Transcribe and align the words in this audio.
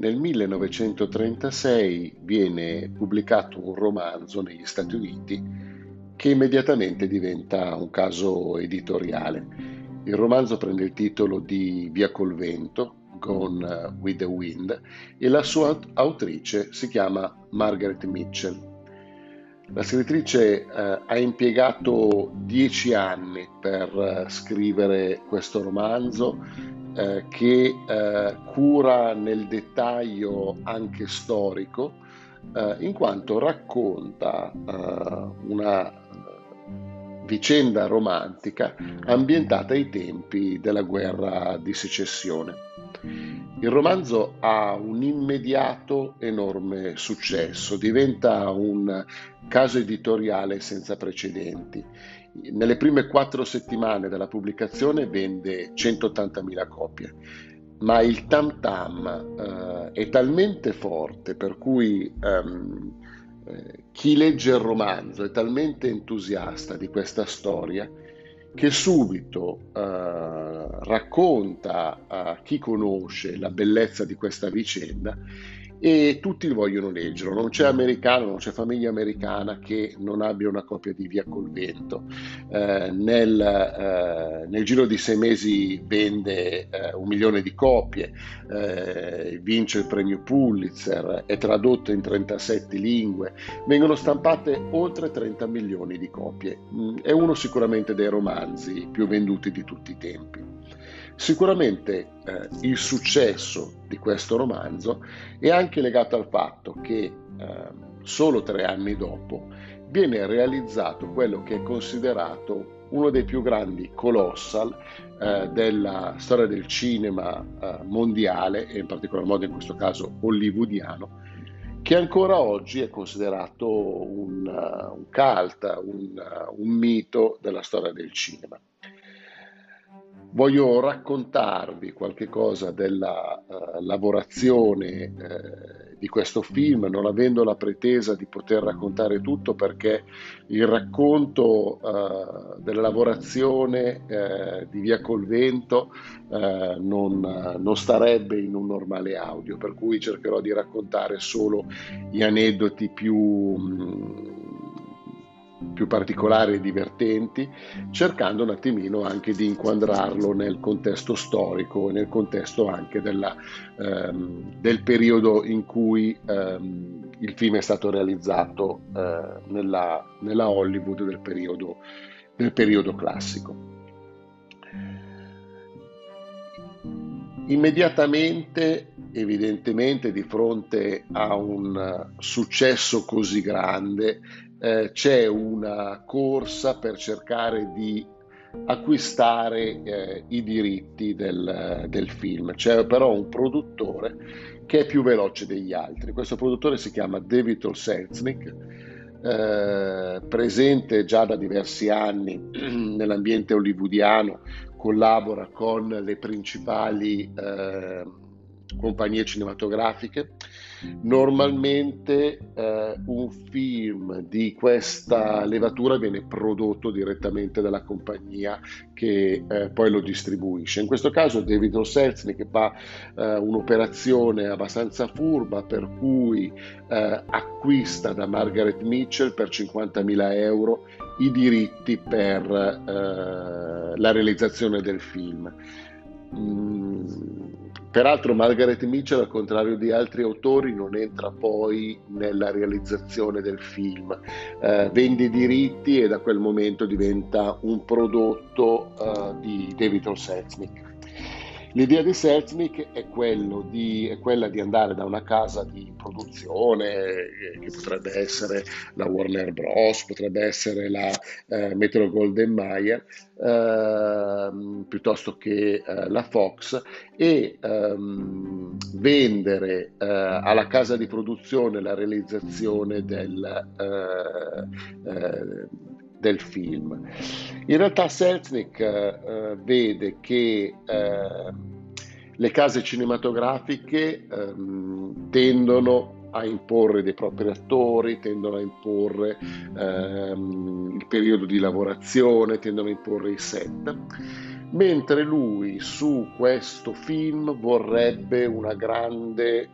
Nel 0.00 0.16
1936 0.16 2.20
viene 2.22 2.88
pubblicato 2.88 3.62
un 3.62 3.74
romanzo 3.74 4.40
negli 4.40 4.64
Stati 4.64 4.94
Uniti 4.94 5.42
che 6.16 6.30
immediatamente 6.30 7.06
diventa 7.06 7.76
un 7.76 7.90
caso 7.90 8.56
editoriale. 8.56 9.46
Il 10.04 10.14
romanzo 10.14 10.56
prende 10.56 10.84
il 10.84 10.94
titolo 10.94 11.38
di 11.38 11.90
Via 11.92 12.10
col 12.10 12.34
vento, 12.34 12.94
Gone 13.18 13.98
with 14.00 14.16
the 14.16 14.24
Wind, 14.24 14.80
e 15.18 15.28
la 15.28 15.42
sua 15.42 15.78
autrice 15.92 16.72
si 16.72 16.88
chiama 16.88 17.36
Margaret 17.50 18.02
Mitchell. 18.06 18.58
La 19.74 19.82
scrittrice 19.82 20.62
eh, 20.62 21.00
ha 21.06 21.18
impiegato 21.18 22.32
dieci 22.36 22.94
anni 22.94 23.46
per 23.60 23.94
eh, 23.94 24.30
scrivere 24.30 25.20
questo 25.28 25.62
romanzo 25.62 26.38
eh, 27.00 27.24
che 27.30 27.74
eh, 27.86 28.36
cura 28.52 29.14
nel 29.14 29.46
dettaglio 29.46 30.58
anche 30.64 31.06
storico, 31.08 31.94
eh, 32.54 32.76
in 32.80 32.92
quanto 32.92 33.38
racconta 33.38 34.52
eh, 34.52 35.46
una 35.46 35.94
vicenda 37.24 37.86
romantica 37.86 38.74
ambientata 39.06 39.72
ai 39.72 39.88
tempi 39.88 40.58
della 40.60 40.82
guerra 40.82 41.56
di 41.62 41.72
secessione. 41.72 42.54
Il 43.60 43.70
romanzo 43.70 44.34
ha 44.40 44.74
un 44.74 45.02
immediato 45.02 46.16
enorme 46.18 46.96
successo, 46.96 47.76
diventa 47.76 48.50
un 48.50 49.04
caso 49.48 49.78
editoriale 49.78 50.60
senza 50.60 50.96
precedenti 50.96 51.82
nelle 52.32 52.76
prime 52.76 53.06
quattro 53.06 53.44
settimane 53.44 54.08
della 54.08 54.28
pubblicazione 54.28 55.06
vende 55.06 55.72
180.000 55.74 56.68
copie, 56.68 57.14
ma 57.78 58.00
il 58.00 58.26
tam 58.26 58.60
tam 58.60 59.90
eh, 59.92 59.92
è 59.92 60.08
talmente 60.08 60.72
forte 60.72 61.34
per 61.34 61.58
cui 61.58 62.12
ehm, 62.20 62.92
eh, 63.46 63.84
chi 63.92 64.16
legge 64.16 64.50
il 64.50 64.58
romanzo 64.58 65.24
è 65.24 65.30
talmente 65.30 65.88
entusiasta 65.88 66.76
di 66.76 66.88
questa 66.88 67.24
storia 67.24 67.90
che 68.54 68.70
subito 68.70 69.70
eh, 69.72 69.80
racconta 70.82 72.00
a 72.06 72.40
chi 72.42 72.58
conosce 72.58 73.36
la 73.38 73.50
bellezza 73.50 74.04
di 74.04 74.14
questa 74.14 74.50
vicenda 74.50 75.16
e 75.80 76.18
tutti 76.20 76.46
vogliono 76.48 76.90
leggerlo. 76.90 77.34
Non 77.34 77.48
c'è 77.48 77.64
americano, 77.64 78.26
non 78.26 78.36
c'è 78.36 78.52
famiglia 78.52 78.90
americana 78.90 79.58
che 79.58 79.94
non 79.98 80.20
abbia 80.20 80.48
una 80.48 80.62
copia 80.62 80.92
di 80.92 81.08
Via 81.08 81.24
col 81.24 81.50
vento. 81.50 82.04
Eh, 82.48 82.90
nel, 82.90 83.40
eh, 83.40 84.46
nel, 84.46 84.64
giro 84.64 84.84
di 84.84 84.98
sei 84.98 85.16
mesi 85.16 85.82
vende 85.82 86.68
eh, 86.68 86.94
un 86.94 87.08
milione 87.08 87.40
di 87.40 87.54
copie, 87.54 88.12
eh, 88.50 89.40
vince 89.42 89.78
il 89.78 89.86
premio 89.86 90.20
Pulitzer, 90.22 91.24
è 91.26 91.38
tradotto 91.38 91.92
in 91.92 92.02
37 92.02 92.76
lingue, 92.76 93.32
vengono 93.66 93.94
stampate 93.94 94.60
oltre 94.72 95.10
30 95.10 95.46
milioni 95.46 95.96
di 95.96 96.10
copie. 96.10 96.58
Mm, 96.74 96.98
è 96.98 97.10
uno 97.10 97.32
sicuramente 97.34 97.94
dei 97.94 98.08
romanzi 98.08 98.86
più 98.92 99.06
venduti 99.06 99.50
di 99.50 99.64
tutti 99.64 99.92
i 99.92 99.96
tempi. 99.96 100.59
Sicuramente 101.20 102.12
eh, 102.24 102.48
il 102.62 102.78
successo 102.78 103.82
di 103.86 103.98
questo 103.98 104.38
romanzo 104.38 105.04
è 105.38 105.50
anche 105.50 105.82
legato 105.82 106.16
al 106.16 106.26
fatto 106.30 106.74
che 106.80 107.12
eh, 107.36 107.68
solo 108.00 108.42
tre 108.42 108.64
anni 108.64 108.96
dopo 108.96 109.48
viene 109.90 110.24
realizzato 110.26 111.10
quello 111.10 111.42
che 111.42 111.56
è 111.56 111.62
considerato 111.62 112.86
uno 112.88 113.10
dei 113.10 113.24
più 113.24 113.42
grandi 113.42 113.90
colossal 113.94 114.74
eh, 115.20 115.50
della 115.52 116.14
storia 116.16 116.46
del 116.46 116.66
cinema 116.66 117.44
eh, 117.60 117.80
mondiale 117.84 118.66
e 118.68 118.78
in 118.78 118.86
particolar 118.86 119.26
modo 119.26 119.44
in 119.44 119.52
questo 119.52 119.74
caso 119.74 120.10
hollywoodiano 120.22 121.18
che 121.82 121.96
ancora 121.96 122.40
oggi 122.40 122.80
è 122.80 122.88
considerato 122.88 123.68
un, 123.68 124.46
uh, 124.46 124.96
un 124.96 125.04
cult, 125.10 125.80
un, 125.82 126.14
uh, 126.16 126.62
un 126.62 126.68
mito 126.68 127.38
della 127.42 127.62
storia 127.62 127.92
del 127.92 128.10
cinema. 128.10 128.58
Voglio 130.32 130.78
raccontarvi 130.78 131.92
qualche 131.92 132.28
cosa 132.28 132.70
della 132.70 133.42
uh, 133.44 133.82
lavorazione 133.82 135.12
uh, 135.12 135.98
di 135.98 136.06
questo 136.06 136.40
film, 136.40 136.84
non 136.84 137.04
avendo 137.04 137.42
la 137.42 137.56
pretesa 137.56 138.14
di 138.14 138.26
poter 138.26 138.62
raccontare 138.62 139.20
tutto 139.20 139.54
perché 139.54 140.04
il 140.46 140.68
racconto 140.68 141.80
uh, 141.82 142.62
della 142.62 142.80
lavorazione 142.80 144.68
di 144.70 144.80
Via 144.80 145.00
col 145.00 145.26
Vento 145.26 145.90
non, 146.30 147.56
non, 147.58 147.76
starebbe 147.76 148.40
in 148.40 148.54
un 148.54 148.66
normale 148.66 149.16
audio, 149.16 149.56
per 149.56 149.74
cui 149.74 150.00
cercherò 150.00 150.40
di 150.40 150.52
raccontare 150.52 151.18
solo 151.18 151.66
gli 152.10 152.22
aneddoti 152.22 152.88
più... 152.88 153.16
Um, 153.16 154.39
più 155.74 155.86
particolari 155.86 156.54
e 156.54 156.60
divertenti, 156.60 157.48
cercando 157.90 158.42
un 158.42 158.50
attimino 158.50 159.02
anche 159.02 159.32
di 159.32 159.46
inquadrarlo 159.46 160.32
nel 160.32 160.58
contesto 160.60 161.14
storico 161.14 161.90
e 161.90 161.92
nel 161.92 162.08
contesto 162.08 162.68
anche 162.68 163.00
della, 163.00 163.36
ehm, 163.78 164.60
del 164.60 164.82
periodo 164.82 165.44
in 165.44 165.66
cui 165.66 166.16
ehm, 166.26 167.10
il 167.18 167.34
film 167.34 167.56
è 167.56 167.60
stato 167.60 167.90
realizzato 167.90 168.82
eh, 168.94 169.40
nella, 169.48 170.04
nella, 170.20 170.48
Hollywood 170.48 171.04
del 171.04 171.20
periodo, 171.20 171.76
del 172.36 172.52
periodo 172.52 172.94
classico. 172.94 173.78
Immediatamente, 177.46 178.92
evidentemente, 179.12 180.12
di 180.12 180.22
fronte 180.22 181.04
a 181.12 181.34
un 181.34 182.12
successo 182.18 183.04
così 183.04 183.40
grande, 183.40 184.20
eh, 184.60 184.90
c'è 184.92 185.26
una 185.26 186.02
corsa 186.04 186.78
per 186.78 186.96
cercare 186.96 187.72
di 187.74 188.06
acquistare 188.66 189.82
eh, 189.82 190.24
i 190.28 190.42
diritti 190.42 191.14
del, 191.14 191.86
del, 191.88 192.10
film. 192.10 192.52
C'è 192.54 192.84
però 192.84 193.12
un 193.12 193.28
produttore 193.28 194.16
che 194.66 194.80
è 194.80 194.86
più 194.86 195.02
veloce 195.02 195.46
degli 195.46 195.72
altri. 195.72 196.12
Questo 196.12 196.36
produttore 196.36 196.76
si 196.76 196.90
chiama 196.90 197.20
David 197.20 197.64
Olseznik, 197.64 198.54
eh, 199.22 200.20
presente 200.28 201.04
già 201.04 201.24
da 201.24 201.36
diversi 201.36 201.88
anni 201.88 202.40
nell'ambiente 202.52 203.54
hollywoodiano, 203.54 204.40
collabora 204.76 205.48
con 205.52 205.88
le 205.88 206.16
principali 206.16 207.32
eh, 207.34 208.04
compagnie 208.78 209.24
cinematografiche 209.24 210.32
Normalmente 211.02 212.38
eh, 212.54 212.94
un 213.06 213.30
film 213.50 214.20
di 214.20 214.54
questa 214.54 215.44
levatura 215.44 215.98
viene 215.98 216.22
prodotto 216.22 216.90
direttamente 216.90 217.60
dalla 217.60 217.82
compagnia 217.82 218.58
che 218.94 219.44
eh, 219.46 219.70
poi 219.70 219.90
lo 219.90 220.00
distribuisce. 220.00 220.80
In 220.80 220.86
questo 220.86 221.10
caso 221.10 221.40
David 221.40 221.74
Roselzny 221.74 222.34
che 222.34 222.46
fa 222.50 222.72
eh, 223.14 223.36
un'operazione 223.36 224.46
abbastanza 224.46 225.06
furba 225.08 225.62
per 225.62 225.88
cui 225.98 226.52
eh, 226.88 227.22
acquista 227.26 228.12
da 228.12 228.26
Margaret 228.26 228.80
Mitchell 228.82 229.34
per 229.34 229.48
50.000 229.48 230.32
euro 230.34 230.84
i 231.18 231.30
diritti 231.30 231.96
per 231.98 232.44
eh, 232.50 233.96
la 233.96 234.12
realizzazione 234.12 234.80
del 234.80 235.00
film. 235.00 235.52
Mm, 236.34 237.69
Peraltro 237.90 238.34
Margaret 238.34 238.84
Mitchell, 238.84 239.18
al 239.18 239.26
contrario 239.26 239.76
di 239.76 239.90
altri 239.90 240.22
autori, 240.22 240.72
non 240.72 240.94
entra 240.94 241.32
poi 241.32 241.98
nella 242.06 242.52
realizzazione 242.52 243.40
del 243.40 243.58
film, 243.60 244.16
eh, 244.60 244.88
vende 244.92 245.24
i 245.24 245.30
diritti 245.30 246.00
e 246.00 246.06
da 246.06 246.18
quel 246.18 246.38
momento 246.38 246.86
diventa 246.86 247.58
un 247.62 247.84
prodotto 247.84 248.92
eh, 248.96 249.40
di 249.40 249.74
David 249.76 250.06
Olsetsnik. 250.06 250.89
L'idea 251.72 252.02
di 252.02 252.12
Selznick 252.12 252.92
è, 252.92 253.06
è, 253.06 254.18
quella 254.18 254.48
di 254.48 254.60
andare 254.60 254.94
da 254.94 255.04
una 255.04 255.22
casa 255.22 255.62
di 255.62 255.92
produzione, 255.96 256.94
eh, 256.94 257.58
che 257.60 257.70
potrebbe 257.70 258.18
essere 258.18 258.64
la 258.94 259.06
Warner 259.06 259.52
Bros., 259.52 260.04
potrebbe 260.04 260.42
essere 260.42 260.90
la 260.90 261.10
eh, 261.48 261.74
Metro 261.76 262.10
Golden 262.10 262.52
Mayer, 262.52 263.04
eh, 263.36 264.50
piuttosto 264.88 265.36
che 265.36 265.82
eh, 265.86 266.08
la 266.08 266.22
Fox, 266.24 266.82
e 267.16 267.58
ehm, 267.60 268.76
vendere 268.94 269.92
eh, 269.98 270.06
alla 270.06 270.66
casa 270.66 270.96
di 270.96 271.06
produzione 271.06 271.80
la 271.80 271.94
realizzazione 271.94 273.04
del 273.04 273.68
eh, 273.78 275.68
del 276.20 276.40
film. 276.40 277.08
In 277.66 277.76
realtà 277.76 278.08
Selznick 278.08 278.78
eh, 278.78 279.56
vede 279.62 280.16
che 280.20 280.74
eh, 280.84 281.52
le 282.32 282.50
case 282.50 282.82
cinematografiche 282.82 284.26
ehm, 284.30 285.30
tendono 285.30 286.28
a 286.32 286.44
imporre 286.44 287.02
dei 287.02 287.14
propri 287.14 287.48
attori, 287.48 288.20
tendono 288.20 288.56
a 288.56 288.60
imporre 288.60 289.36
ehm, 289.76 290.96
il 290.98 291.06
periodo 291.08 291.46
di 291.46 291.58
lavorazione, 291.58 292.58
tendono 292.58 292.88
a 292.88 292.92
imporre 292.92 293.32
i 293.32 293.38
set, 293.38 293.96
mentre 294.70 295.22
lui 295.22 295.80
su 295.80 296.28
questo 296.36 296.92
film 296.92 297.58
vorrebbe 297.58 298.46
una 298.46 298.74
grande 298.74 299.68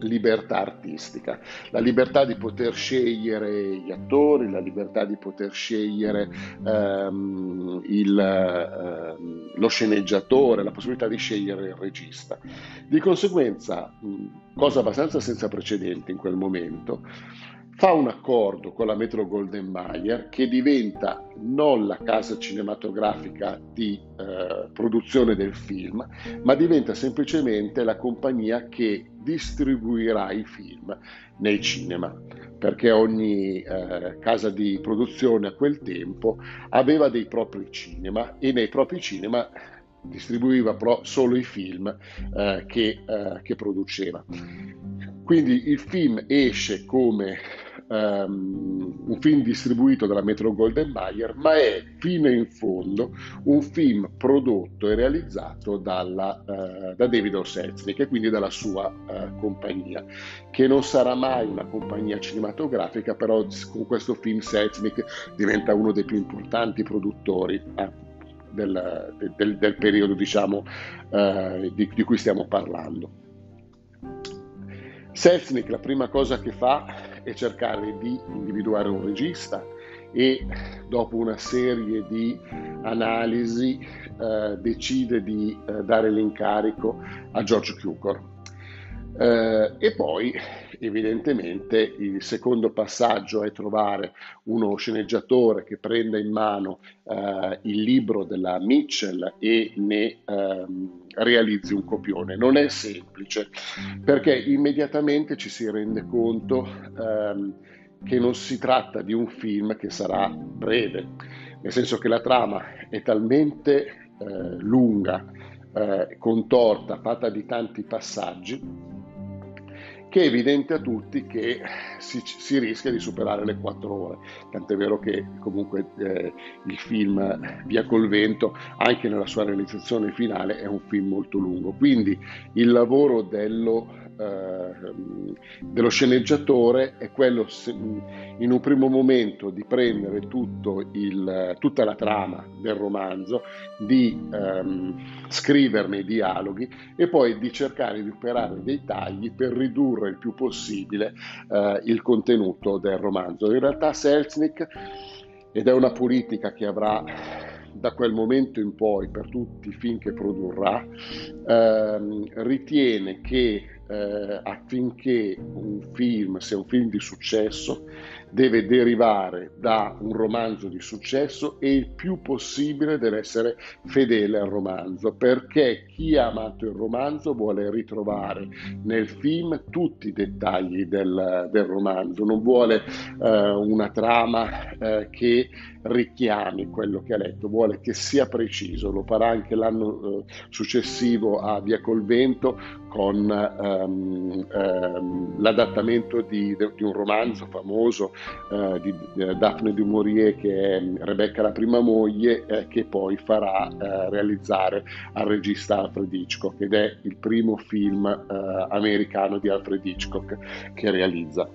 libertà 0.00 0.60
artistica, 0.60 1.40
la 1.70 1.78
libertà 1.78 2.24
di 2.24 2.36
poter 2.36 2.74
scegliere 2.74 3.78
gli 3.78 3.90
attori, 3.90 4.50
la 4.50 4.60
libertà 4.60 5.04
di 5.04 5.16
poter 5.16 5.52
scegliere 5.52 6.28
ehm, 6.64 7.82
il, 7.86 8.18
ehm, 8.18 9.52
lo 9.54 9.68
sceneggiatore, 9.68 10.62
la 10.62 10.70
possibilità 10.70 11.08
di 11.08 11.16
scegliere 11.16 11.68
il 11.68 11.74
regista. 11.74 12.38
Di 12.88 13.00
conseguenza, 13.00 13.92
cosa 14.54 14.80
abbastanza 14.80 15.20
senza 15.20 15.48
precedenti 15.48 16.10
in 16.10 16.18
quel 16.18 16.36
momento, 16.36 17.00
fa 17.76 17.92
un 17.92 18.08
accordo 18.08 18.72
con 18.72 18.86
la 18.86 18.94
Metro 18.94 19.28
Golden 19.28 19.66
Mayer 19.66 20.30
che 20.30 20.48
diventa 20.48 21.22
non 21.36 21.86
la 21.86 21.98
casa 22.02 22.38
cinematografica 22.38 23.60
di 23.60 24.00
eh, 24.18 24.70
produzione 24.72 25.36
del 25.36 25.54
film, 25.54 26.06
ma 26.42 26.54
diventa 26.54 26.94
semplicemente 26.94 27.84
la 27.84 27.96
compagnia 27.96 28.68
che 28.68 29.10
distribuirà 29.22 30.32
i 30.32 30.44
film 30.44 30.96
nei 31.40 31.60
cinema, 31.60 32.18
perché 32.58 32.90
ogni 32.90 33.60
eh, 33.60 34.16
casa 34.20 34.48
di 34.48 34.78
produzione 34.80 35.48
a 35.48 35.52
quel 35.52 35.80
tempo 35.80 36.38
aveva 36.70 37.10
dei 37.10 37.26
propri 37.26 37.70
cinema 37.70 38.38
e 38.38 38.52
nei 38.52 38.68
propri 38.68 39.00
cinema 39.00 39.50
distribuiva 40.00 40.74
pro- 40.74 41.00
solo 41.02 41.36
i 41.36 41.44
film 41.44 41.94
eh, 42.34 42.64
che, 42.66 43.02
eh, 43.06 43.40
che 43.42 43.54
produceva. 43.54 44.24
Quindi 45.24 45.68
il 45.68 45.80
film 45.80 46.24
esce 46.28 46.84
come 46.86 47.36
um, 47.88 49.04
un 49.06 49.20
film 49.20 49.42
distribuito 49.42 50.06
dalla 50.06 50.22
Metro 50.22 50.52
Golden 50.54 50.90
Mayer, 50.90 51.34
ma 51.36 51.54
è 51.54 51.82
fino 51.98 52.28
in 52.28 52.46
fondo 52.46 53.12
un 53.44 53.62
film 53.62 54.10
prodotto 54.16 54.90
e 54.90 54.94
realizzato 54.94 55.76
dalla, 55.76 56.42
uh, 56.44 56.94
da 56.96 57.06
David 57.06 57.34
Oselznick 57.34 58.00
e 58.00 58.08
quindi 58.08 58.30
dalla 58.30 58.50
sua 58.50 58.86
uh, 58.88 59.38
compagnia, 59.38 60.04
che 60.50 60.66
non 60.66 60.82
sarà 60.82 61.14
mai 61.14 61.46
una 61.46 61.66
compagnia 61.66 62.18
cinematografica, 62.18 63.14
però 63.14 63.44
con 63.70 63.86
questo 63.86 64.14
film 64.14 64.40
Selznick 64.40 65.32
diventa 65.36 65.74
uno 65.74 65.92
dei 65.92 66.04
più 66.04 66.16
importanti 66.16 66.82
produttori. 66.82 67.62
Eh, 67.74 68.04
del, 68.56 69.14
del, 69.36 69.58
del, 69.58 69.76
periodo 69.76 70.14
diciamo, 70.14 70.64
uh, 71.10 71.74
di, 71.74 71.90
di 71.94 72.02
cui 72.04 72.16
stiamo 72.16 72.46
parlando. 72.46 73.10
Selznick 75.12 75.68
la 75.68 75.78
prima 75.78 76.08
cosa 76.08 76.40
che 76.40 76.52
fa 76.52 77.05
e 77.26 77.34
cercare 77.34 77.98
di 77.98 78.18
individuare 78.28 78.88
un 78.88 79.04
regista 79.04 79.64
e 80.12 80.46
dopo 80.88 81.16
una 81.16 81.36
serie 81.36 82.06
di 82.08 82.38
analisi 82.82 83.78
eh, 83.78 84.56
decide 84.58 85.22
di 85.22 85.58
eh, 85.66 85.82
dare 85.82 86.10
l'incarico 86.10 87.02
a 87.32 87.42
George 87.42 87.74
Cukor. 87.80 88.34
Eh, 89.18 89.72
e 89.78 89.94
poi 89.94 90.32
evidentemente 90.78 91.78
il 91.98 92.22
secondo 92.22 92.70
passaggio 92.70 93.42
è 93.42 93.50
trovare 93.50 94.12
uno 94.44 94.76
sceneggiatore 94.76 95.64
che 95.64 95.78
prenda 95.78 96.18
in 96.18 96.30
mano 96.30 96.78
eh, 97.02 97.58
il 97.62 97.82
libro 97.82 98.24
della 98.24 98.60
Mitchell 98.60 99.34
e 99.38 99.72
ne 99.76 100.18
ehm, 100.24 101.05
realizzi 101.16 101.74
un 101.74 101.84
copione. 101.84 102.36
Non 102.36 102.56
è 102.56 102.68
semplice 102.68 103.48
perché 104.04 104.36
immediatamente 104.36 105.36
ci 105.36 105.48
si 105.48 105.70
rende 105.70 106.06
conto 106.06 106.66
ehm, 106.98 107.54
che 108.04 108.18
non 108.18 108.34
si 108.34 108.58
tratta 108.58 109.02
di 109.02 109.12
un 109.12 109.26
film 109.26 109.76
che 109.76 109.90
sarà 109.90 110.28
breve, 110.28 111.06
nel 111.62 111.72
senso 111.72 111.98
che 111.98 112.08
la 112.08 112.20
trama 112.20 112.88
è 112.88 113.02
talmente 113.02 113.86
eh, 114.18 114.56
lunga, 114.58 115.24
eh, 115.74 116.16
contorta, 116.18 117.00
fatta 117.00 117.30
di 117.30 117.44
tanti 117.46 117.82
passaggi 117.82 118.94
che 120.16 120.22
è 120.22 120.26
evidente 120.28 120.72
a 120.72 120.78
tutti 120.78 121.26
che 121.26 121.60
si, 121.98 122.22
si, 122.24 122.58
rischia 122.58 122.90
di 122.90 122.98
superare 122.98 123.44
le 123.44 123.58
quattro 123.58 123.92
ore, 123.92 124.18
tant'è 124.50 124.74
vero 124.74 124.98
che 124.98 125.26
comunque 125.40 125.88
eh, 125.98 126.32
il 126.64 126.78
film 126.78 127.64
Via 127.66 127.84
col 127.84 128.08
vento, 128.08 128.56
anche 128.78 129.10
nella 129.10 129.26
sua 129.26 129.44
realizzazione 129.44 130.12
finale, 130.12 130.58
è 130.58 130.64
un 130.64 130.80
film 130.88 131.08
molto 131.08 131.36
lungo. 131.36 131.72
Quindi 131.72 132.18
il 132.54 132.70
lavoro 132.70 133.20
dello 133.20 134.05
eh, 134.18 134.94
dello 135.60 135.88
sceneggiatore 135.88 136.94
è 136.98 137.10
quello 137.10 137.46
in 138.38 138.50
un 138.50 138.60
primo 138.60 138.88
momento 138.88 139.50
di 139.50 139.64
prendere 139.64 140.18
il, 140.92 141.56
tutta 141.58 141.84
la 141.84 141.94
trama 141.94 142.44
del 142.60 142.74
romanzo, 142.74 143.42
di 143.78 144.28
ehm, 144.32 145.28
scriverne 145.28 145.98
i 145.98 146.04
dialoghi 146.04 146.68
e 146.96 147.08
poi 147.08 147.38
di 147.38 147.52
cercare 147.52 148.02
di 148.02 148.08
operare 148.08 148.62
dei 148.62 148.84
tagli 148.84 149.32
per 149.32 149.52
ridurre 149.52 150.10
il 150.10 150.18
più 150.18 150.34
possibile 150.34 151.12
eh, 151.50 151.80
il 151.84 152.02
contenuto 152.02 152.78
del 152.78 152.98
romanzo. 152.98 153.52
In 153.52 153.60
realtà 153.60 153.92
Selznick, 153.92 154.66
ed 155.52 155.68
è 155.68 155.72
una 155.72 155.90
politica 155.90 156.52
che 156.52 156.66
avrà 156.66 157.02
da 157.78 157.92
quel 157.92 158.12
momento 158.12 158.60
in 158.60 158.74
poi 158.74 159.08
per 159.08 159.28
tutti 159.28 159.68
i 159.68 159.72
film 159.72 159.98
che 159.98 160.12
produrrà, 160.12 160.84
ehm, 161.46 162.24
ritiene 162.42 163.20
che 163.20 163.64
eh, 163.88 164.40
affinché 164.42 165.36
un 165.38 165.80
film 165.92 166.38
sia 166.38 166.56
un 166.56 166.66
film 166.66 166.90
di 166.90 167.00
successo, 167.00 167.84
deve 168.30 168.66
derivare 168.66 169.52
da 169.58 169.96
un 169.98 170.12
romanzo 170.12 170.68
di 170.68 170.80
successo 170.80 171.58
e 171.60 171.74
il 171.74 171.90
più 171.90 172.20
possibile 172.20 172.98
deve 172.98 173.18
essere 173.18 173.56
fedele 173.84 174.38
al 174.38 174.48
romanzo, 174.48 175.14
perché 175.14 175.86
chi 175.86 176.16
ha 176.16 176.26
amato 176.26 176.66
il 176.66 176.74
romanzo 176.74 177.34
vuole 177.34 177.70
ritrovare 177.70 178.48
nel 178.84 179.08
film 179.08 179.64
tutti 179.70 180.08
i 180.08 180.12
dettagli 180.12 180.84
del, 180.84 181.48
del 181.50 181.64
romanzo, 181.64 182.24
non 182.24 182.42
vuole 182.42 182.82
eh, 183.20 183.50
una 183.50 183.90
trama 183.90 184.70
eh, 184.70 185.08
che 185.10 185.48
richiami 185.82 186.68
quello 186.68 187.02
che 187.02 187.14
ha 187.14 187.18
letto, 187.18 187.48
vuole 187.48 187.80
che 187.80 187.94
sia 187.94 188.26
preciso, 188.26 188.90
lo 188.90 189.04
farà 189.04 189.28
anche 189.28 189.54
l'anno 189.54 190.00
eh, 190.02 190.24
successivo 190.48 191.38
a 191.40 191.60
Via 191.60 191.80
col 191.80 192.04
Vento 192.04 192.58
con 192.88 193.30
ehm, 193.30 194.46
ehm, 194.50 195.40
l'adattamento 195.40 196.22
di, 196.22 196.56
di, 196.56 196.82
un 196.82 196.92
romanzo 196.92 197.46
famoso 197.46 198.12
eh, 198.50 198.80
di, 198.80 198.94
di 199.14 199.38
Daphne 199.38 199.74
du 199.74 199.84
Maurier 199.84 200.36
che 200.36 200.76
è 200.76 200.82
Rebecca 201.04 201.42
la 201.42 201.52
prima 201.52 201.80
moglie 201.80 202.44
eh, 202.46 202.68
che 202.68 202.84
poi 202.84 203.16
farà 203.16 203.68
eh, 203.68 204.10
realizzare 204.10 204.84
al 205.12 205.26
regista 205.26 205.78
Alfred 205.78 206.12
Hitchcock 206.12 206.60
ed 206.60 206.74
è 206.74 206.96
il 207.02 207.16
primo 207.16 207.56
film 207.56 208.06
eh, 208.06 208.66
americano 208.70 209.38
di 209.38 209.48
Alfred 209.48 209.84
Hitchcock 209.84 210.72
che 210.74 210.90
realizza 210.90 211.48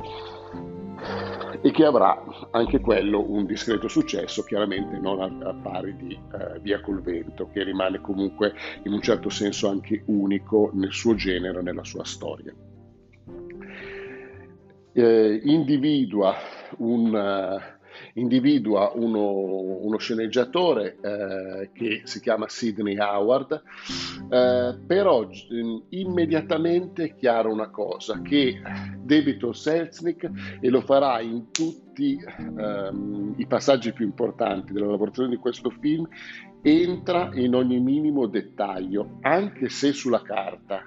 e 1.61 1.71
che 1.71 1.85
avrà 1.85 2.23
anche 2.51 2.79
quello 2.79 3.23
un 3.27 3.45
discreto 3.45 3.87
successo, 3.87 4.43
chiaramente 4.43 4.97
non 4.97 5.19
al 5.19 5.59
pari 5.61 5.95
di 5.95 6.13
eh, 6.13 6.59
Via 6.59 6.79
col 6.81 7.01
vento, 7.01 7.49
che 7.51 7.63
rimane 7.63 7.99
comunque 8.01 8.53
in 8.83 8.93
un 8.93 9.01
certo 9.01 9.29
senso 9.29 9.69
anche 9.69 10.03
unico 10.05 10.69
nel 10.73 10.91
suo 10.91 11.15
genere, 11.15 11.61
nella 11.61 11.83
sua 11.83 12.03
storia. 12.03 12.53
Eh, 14.93 15.41
individua 15.45 16.35
un, 16.77 17.13
uh, 17.13 17.81
individua 18.13 18.91
uno, 18.95 19.31
uno 19.81 19.97
sceneggiatore 19.97 20.97
eh, 21.01 21.69
che 21.73 22.01
si 22.03 22.19
chiama 22.19 22.47
Sidney 22.47 22.97
Howard, 22.97 23.61
eh, 24.29 24.77
però 24.85 25.27
immediatamente 25.89 27.03
è 27.03 27.15
chiara 27.15 27.49
una 27.49 27.69
cosa, 27.69 28.21
che 28.21 28.61
David 29.01 29.49
Selznick, 29.51 30.29
e 30.59 30.69
lo 30.69 30.81
farà 30.81 31.21
in 31.21 31.51
tutti 31.51 32.17
ehm, 32.57 33.33
i 33.37 33.45
passaggi 33.45 33.93
più 33.93 34.05
importanti 34.05 34.73
della 34.73 34.87
lavorazione 34.87 35.29
di 35.29 35.37
questo 35.37 35.69
film, 35.69 36.07
entra 36.61 37.29
in 37.33 37.55
ogni 37.55 37.79
minimo 37.79 38.27
dettaglio, 38.27 39.17
anche 39.21 39.69
se 39.69 39.93
sulla 39.93 40.21
carta 40.21 40.85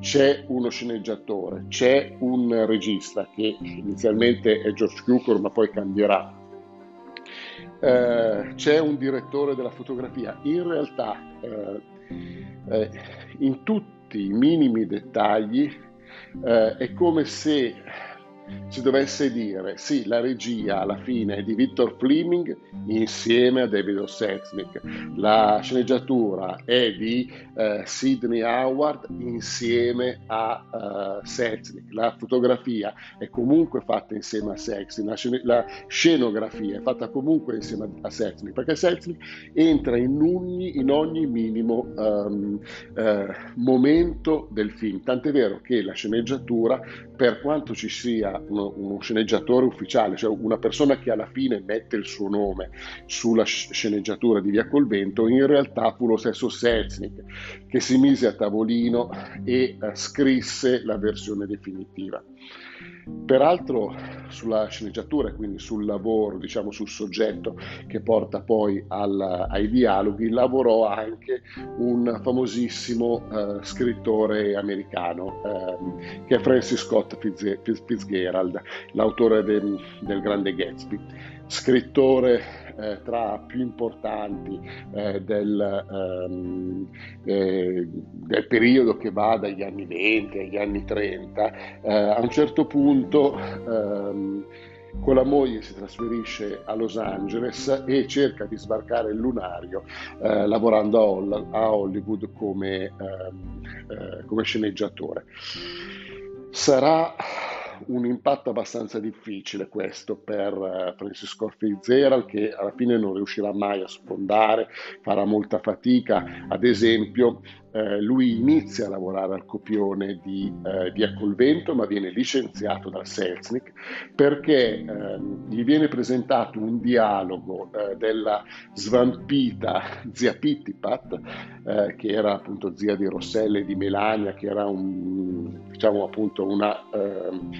c'è 0.00 0.44
uno 0.48 0.68
sceneggiatore, 0.68 1.64
c'è 1.68 2.16
un 2.20 2.66
regista 2.66 3.28
che 3.34 3.56
inizialmente 3.60 4.60
è 4.60 4.72
George 4.72 5.02
Cukor 5.02 5.40
ma 5.40 5.50
poi 5.50 5.70
cambierà, 5.70 6.36
eh, 7.80 8.52
c'è 8.54 8.78
un 8.78 8.96
direttore 8.96 9.54
della 9.54 9.70
fotografia, 9.70 10.38
in 10.42 10.68
realtà 10.68 11.16
eh, 11.40 11.80
eh, 12.68 12.90
in 13.38 13.62
tutti 13.62 14.24
i 14.24 14.32
minimi 14.32 14.86
dettagli 14.86 15.70
eh, 16.44 16.76
è 16.76 16.92
come 16.92 17.24
se 17.24 17.74
si 18.68 18.82
dovesse 18.82 19.32
dire 19.32 19.76
sì, 19.76 20.06
la 20.06 20.20
regia 20.20 20.80
alla 20.80 20.98
fine 20.98 21.36
è 21.36 21.42
di 21.42 21.54
Victor 21.54 21.96
Fleming 21.98 22.56
insieme 22.86 23.62
a 23.62 23.66
David 23.66 24.04
Selznick, 24.04 24.80
la 25.16 25.60
sceneggiatura 25.62 26.60
è 26.64 26.92
di 26.92 27.30
uh, 27.54 27.80
Sidney 27.84 28.42
Howard 28.42 29.06
insieme 29.18 30.20
a 30.26 30.64
uh, 30.70 31.26
Selznick, 31.26 31.92
la 31.92 32.14
fotografia 32.18 32.92
è 33.18 33.28
comunque 33.30 33.80
fatta 33.80 34.14
insieme 34.14 34.52
a 34.52 34.56
Selznick, 34.56 35.08
la, 35.08 35.16
scen- 35.16 35.40
la, 35.44 35.64
scenografia 35.86 36.78
è 36.78 36.82
fatta 36.82 37.08
comunque 37.08 37.56
insieme 37.56 37.88
a 38.02 38.10
Selznick, 38.10 38.54
perché 38.54 38.76
Selznick 38.76 39.50
entra 39.54 39.96
in 39.96 40.20
ogni, 40.20 40.78
in 40.78 40.90
ogni 40.90 41.26
minimo 41.26 41.86
um, 41.96 42.60
uh, 42.96 43.32
momento 43.54 44.48
del 44.50 44.70
film, 44.72 45.02
tant'è 45.02 45.32
vero 45.32 45.60
che 45.62 45.82
la 45.82 45.92
sceneggiatura, 45.92 46.80
per 47.16 47.40
quanto 47.40 47.74
ci 47.74 47.88
sia 47.88 48.37
uno, 48.46 48.72
uno 48.76 49.00
sceneggiatore 49.00 49.66
ufficiale, 49.66 50.16
cioè 50.16 50.34
una 50.36 50.58
persona 50.58 50.98
che 50.98 51.10
alla 51.10 51.28
fine 51.30 51.62
mette 51.64 51.96
il 51.96 52.06
suo 52.06 52.28
nome 52.28 52.70
sulla 53.06 53.44
sceneggiatura 53.44 54.40
di 54.40 54.50
Via 54.50 54.68
Colvento, 54.68 55.28
in 55.28 55.46
realtà 55.46 55.92
fu 55.92 56.06
lo 56.06 56.16
stesso 56.16 56.48
Selznick 56.48 57.66
che 57.68 57.80
si 57.80 57.98
mise 57.98 58.26
a 58.26 58.32
tavolino 58.32 59.10
e 59.44 59.76
uh, 59.80 59.90
scrisse 59.94 60.82
la 60.84 60.96
versione 60.96 61.46
definitiva. 61.46 62.22
Peraltro 63.24 63.94
sulla 64.28 64.66
sceneggiatura, 64.68 65.32
quindi 65.32 65.58
sul 65.58 65.84
lavoro, 65.84 66.38
diciamo 66.38 66.70
sul 66.70 66.88
soggetto 66.88 67.56
che 67.86 68.00
porta 68.00 68.40
poi 68.40 68.82
al, 68.88 69.46
ai 69.50 69.68
dialoghi, 69.68 70.28
lavorò 70.28 70.86
anche 70.86 71.42
un 71.78 72.20
famosissimo 72.22 73.22
uh, 73.28 73.62
scrittore 73.62 74.56
americano 74.56 75.40
uh, 75.42 75.98
che 76.26 76.36
è 76.36 76.38
Francis 76.40 76.80
Scott 76.80 77.16
Fitzgerald, 77.18 78.60
l'autore 78.92 79.42
del, 79.42 79.78
del 80.00 80.20
Grande 80.20 80.54
Gatsby, 80.54 80.98
scrittore 81.46 82.68
eh, 82.78 83.02
tra 83.02 83.38
più 83.44 83.60
importanti 83.60 84.60
eh, 84.92 85.20
del, 85.22 85.86
ehm, 85.90 86.88
eh, 87.24 87.88
del, 87.90 88.46
periodo 88.46 88.96
che 88.96 89.10
va 89.10 89.36
dagli 89.36 89.62
anni 89.62 89.84
20 89.84 90.38
agli 90.38 90.56
anni 90.56 90.84
30, 90.84 91.80
eh, 91.82 91.92
a 91.92 92.20
un 92.20 92.30
certo 92.30 92.66
punto 92.66 93.36
ehm, 93.36 94.17
con 95.00 95.14
la 95.14 95.24
moglie 95.24 95.62
si 95.62 95.74
trasferisce 95.74 96.62
a 96.64 96.74
Los 96.74 96.96
Angeles 96.96 97.84
e 97.86 98.06
cerca 98.06 98.44
di 98.46 98.56
sbarcare 98.56 99.10
il 99.10 99.18
lunario 99.18 99.84
eh, 100.20 100.46
lavorando 100.46 101.48
a, 101.52 101.72
Hollywood 101.72 102.32
come, 102.32 102.84
ehm, 102.84 103.62
eh, 103.88 104.24
come 104.24 104.42
sceneggiatore. 104.42 105.24
Sarà 106.50 107.14
un 107.86 108.04
impatto 108.04 108.50
abbastanza 108.50 108.98
difficile 108.98 109.68
questo 109.68 110.16
per 110.16 110.52
uh, 110.52 110.94
Francisco 110.96 111.48
Fitzgerald 111.56 112.26
che 112.26 112.52
alla 112.52 112.72
fine 112.76 112.98
non 112.98 113.14
riuscirà 113.14 113.52
mai 113.52 113.82
a 113.82 113.88
sfondare, 113.88 114.68
farà 115.02 115.24
molta 115.24 115.58
fatica, 115.58 116.46
ad 116.48 116.64
esempio 116.64 117.40
eh, 117.72 118.00
lui 118.00 118.36
inizia 118.36 118.86
a 118.86 118.90
lavorare 118.90 119.34
al 119.34 119.44
copione 119.44 120.20
di 120.22 120.52
eh, 120.64 120.90
Via 120.92 121.12
Colvento 121.14 121.74
ma 121.74 121.86
viene 121.86 122.10
licenziato 122.10 122.88
dal 122.88 123.06
Selznick 123.06 123.72
perché 124.14 124.78
eh, 124.78 125.20
gli 125.48 125.64
viene 125.64 125.88
presentato 125.88 126.58
un 126.58 126.80
dialogo 126.80 127.70
eh, 127.72 127.96
della 127.96 128.42
svampita 128.74 129.82
zia 130.12 130.34
Pittipat 130.34 131.20
eh, 131.64 131.94
che 131.96 132.08
era 132.08 132.34
appunto 132.34 132.76
zia 132.76 132.96
di 132.96 133.06
Rossella 133.06 133.58
e 133.58 133.64
di 133.64 133.74
Melania 133.74 134.34
che 134.34 134.46
era 134.46 134.66
un, 134.66 135.70
diciamo 135.70 136.04
appunto 136.04 136.46
una, 136.46 136.88
ehm, 136.90 137.50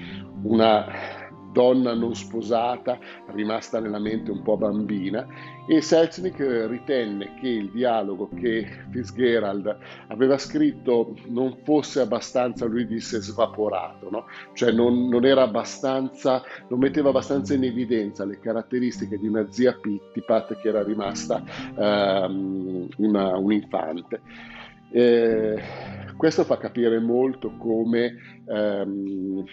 una 0.43 1.27
donna 1.59 1.93
non 1.93 2.15
sposata, 2.15 2.97
rimasta 3.33 3.81
nella 3.81 3.99
mente 3.99 4.31
un 4.31 4.41
po' 4.43 4.55
bambina, 4.55 5.27
e 5.67 5.81
Selznick 5.81 6.39
ritenne 6.69 7.33
che 7.41 7.49
il 7.49 7.69
dialogo 7.71 8.29
che 8.33 8.65
Fitzgerald 8.91 9.77
aveva 10.07 10.37
scritto 10.37 11.17
non 11.27 11.57
fosse 11.63 11.99
abbastanza, 11.99 12.65
lui 12.65 12.87
disse, 12.87 13.19
svaporato, 13.19 14.09
no? 14.09 14.25
cioè 14.53 14.71
non, 14.71 15.09
non, 15.09 15.25
era 15.25 15.41
abbastanza, 15.41 16.41
non 16.69 16.79
metteva 16.79 17.09
abbastanza 17.09 17.53
in 17.53 17.65
evidenza 17.65 18.23
le 18.23 18.39
caratteristiche 18.39 19.17
di 19.17 19.27
una 19.27 19.45
zia 19.49 19.73
Pittipat 19.73 20.61
che 20.61 20.69
era 20.69 20.81
rimasta 20.81 21.43
um, 21.75 22.87
una, 22.95 23.35
un 23.35 23.51
infante. 23.51 24.21
Eh, 24.91 25.61
questo 26.15 26.45
fa 26.45 26.57
capire 26.57 26.99
molto 26.99 27.51
come 27.57 28.15
um, 28.45 29.43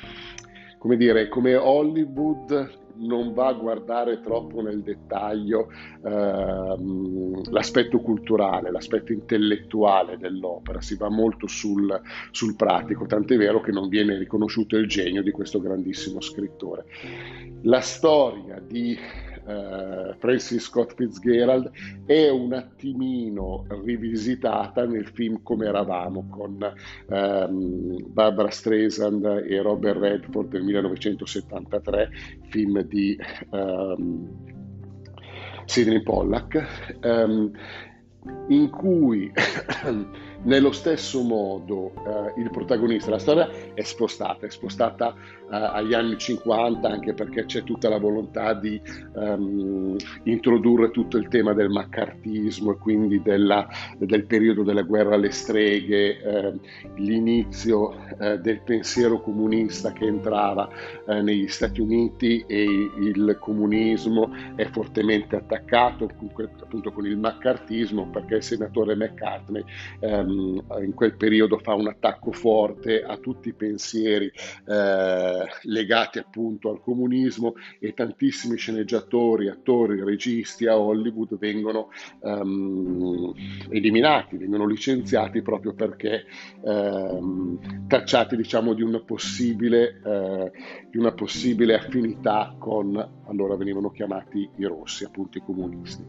come 0.78 0.97
dire, 0.97 1.28
come 1.28 1.54
Hollywood 1.54 2.85
non 2.99 3.33
va 3.33 3.49
a 3.49 3.52
guardare 3.52 4.21
troppo 4.21 4.61
nel 4.62 4.83
dettaglio 4.83 5.68
ehm, 6.04 7.50
l'aspetto 7.50 8.00
culturale, 8.00 8.71
l'aspetto 8.71 9.12
intellettuale 9.12 10.16
dell'opera, 10.16 10.80
si 10.80 10.97
va 10.97 11.09
molto 11.09 11.47
sul, 11.47 12.00
sul 12.30 12.56
pratico, 12.56 13.06
tant'è 13.06 13.37
vero 13.37 13.61
che 13.61 13.73
non 13.73 13.88
viene 13.88 14.16
riconosciuto 14.16 14.76
il 14.76 14.88
genio 14.88 15.23
di 15.23 15.30
questo 15.30 15.61
grandissimo 15.61 16.21
scrittore. 16.21 16.87
La 17.62 17.80
storia 17.80 18.61
di 18.66 18.97
eh, 19.46 20.14
Francis 20.18 20.64
Scott 20.64 20.94
Fitzgerald 20.94 21.70
è 22.04 22.28
un 22.28 22.52
attimino 22.52 23.64
rivisitata 23.84 24.84
nel 24.86 25.06
film 25.06 25.42
Come 25.42 25.66
eravamo 25.66 26.26
con 26.28 26.58
ehm, 27.08 28.12
Barbara 28.12 28.50
Streisand 28.50 29.44
e 29.48 29.62
Robert 29.62 29.98
Redford 29.98 30.48
del 30.50 30.62
1973, 30.62 32.10
film 32.48 32.80
di 32.82 33.18
ehm, 33.50 34.28
Sidney 35.64 36.02
Pollack, 36.02 36.98
ehm, 37.00 37.50
in 38.48 38.70
cui 38.70 39.30
nello 40.42 40.72
stesso 40.72 41.22
modo 41.22 41.92
eh, 42.06 42.40
il 42.40 42.50
protagonista, 42.50 43.10
la 43.10 43.18
storia 43.18 43.48
è 43.74 43.82
spostata, 43.82 44.46
è 44.46 44.50
spostata 44.50 45.14
eh, 45.50 45.56
agli 45.56 45.94
anni 45.94 46.18
50 46.18 46.88
anche 46.88 47.14
perché 47.14 47.44
c'è 47.46 47.62
tutta 47.62 47.88
la 47.88 47.98
volontà 47.98 48.54
di 48.54 48.80
um, 49.14 49.96
introdurre 50.24 50.90
tutto 50.90 51.16
il 51.16 51.28
tema 51.28 51.52
del 51.52 51.70
maccartismo 51.70 52.72
e 52.72 52.76
quindi 52.78 53.22
della, 53.22 53.68
del 53.98 54.24
periodo 54.26 54.62
della 54.62 54.82
guerra 54.82 55.14
alle 55.14 55.30
streghe, 55.30 56.20
eh, 56.20 56.52
l'inizio 56.96 57.94
eh, 58.18 58.38
del 58.38 58.60
pensiero 58.62 59.20
comunista 59.20 59.92
che 59.92 60.06
entrava 60.06 60.68
eh, 61.06 61.22
negli 61.22 61.48
Stati 61.48 61.80
Uniti 61.80 62.44
e 62.46 62.62
il 62.62 63.36
comunismo 63.40 64.30
è 64.54 64.66
fortemente 64.66 65.36
attaccato 65.36 66.08
appunto 66.60 66.92
con 66.92 67.06
il 67.06 67.16
maccartismo 67.16 68.08
perché 68.08 68.36
il 68.36 68.42
senatore 68.42 68.94
McCartney 68.96 69.64
ehm, 70.26 70.85
in 70.85 70.95
quel 70.95 71.16
periodo 71.16 71.59
fa 71.59 71.75
un 71.75 71.88
attacco 71.88 72.33
forte 72.33 73.02
a 73.02 73.16
tutti 73.16 73.49
i 73.49 73.54
pensieri 73.54 74.30
eh, 74.66 75.47
legati 75.62 76.18
appunto 76.18 76.71
al 76.71 76.80
comunismo 76.80 77.54
e 77.78 77.92
tantissimi 77.95 78.56
sceneggiatori, 78.56 79.49
attori, 79.49 80.02
registi 80.02 80.66
a 80.66 80.78
Hollywood 80.78 81.38
vengono 81.38 81.88
um, 82.21 83.33
eliminati, 83.68 84.37
vengono 84.37 84.66
licenziati 84.66 85.42
proprio 85.42 85.75
perché 85.75 86.25
um, 86.61 87.87
tacciati 87.87 88.37
diciamo 88.37 88.75
di 88.75 88.83
una 88.83 89.00
possibile, 89.00 90.00
uh, 90.02 90.50
di 90.90 90.99
una 90.99 91.12
possibile 91.12 91.75
affinità 91.75 92.54
con, 92.59 92.97
allora 93.26 93.56
venivano 93.56 93.90
chiamati 93.90 94.49
i 94.56 94.64
rossi, 94.64 95.04
appunto 95.04 95.38
i 95.38 95.42
comunisti. 95.42 96.04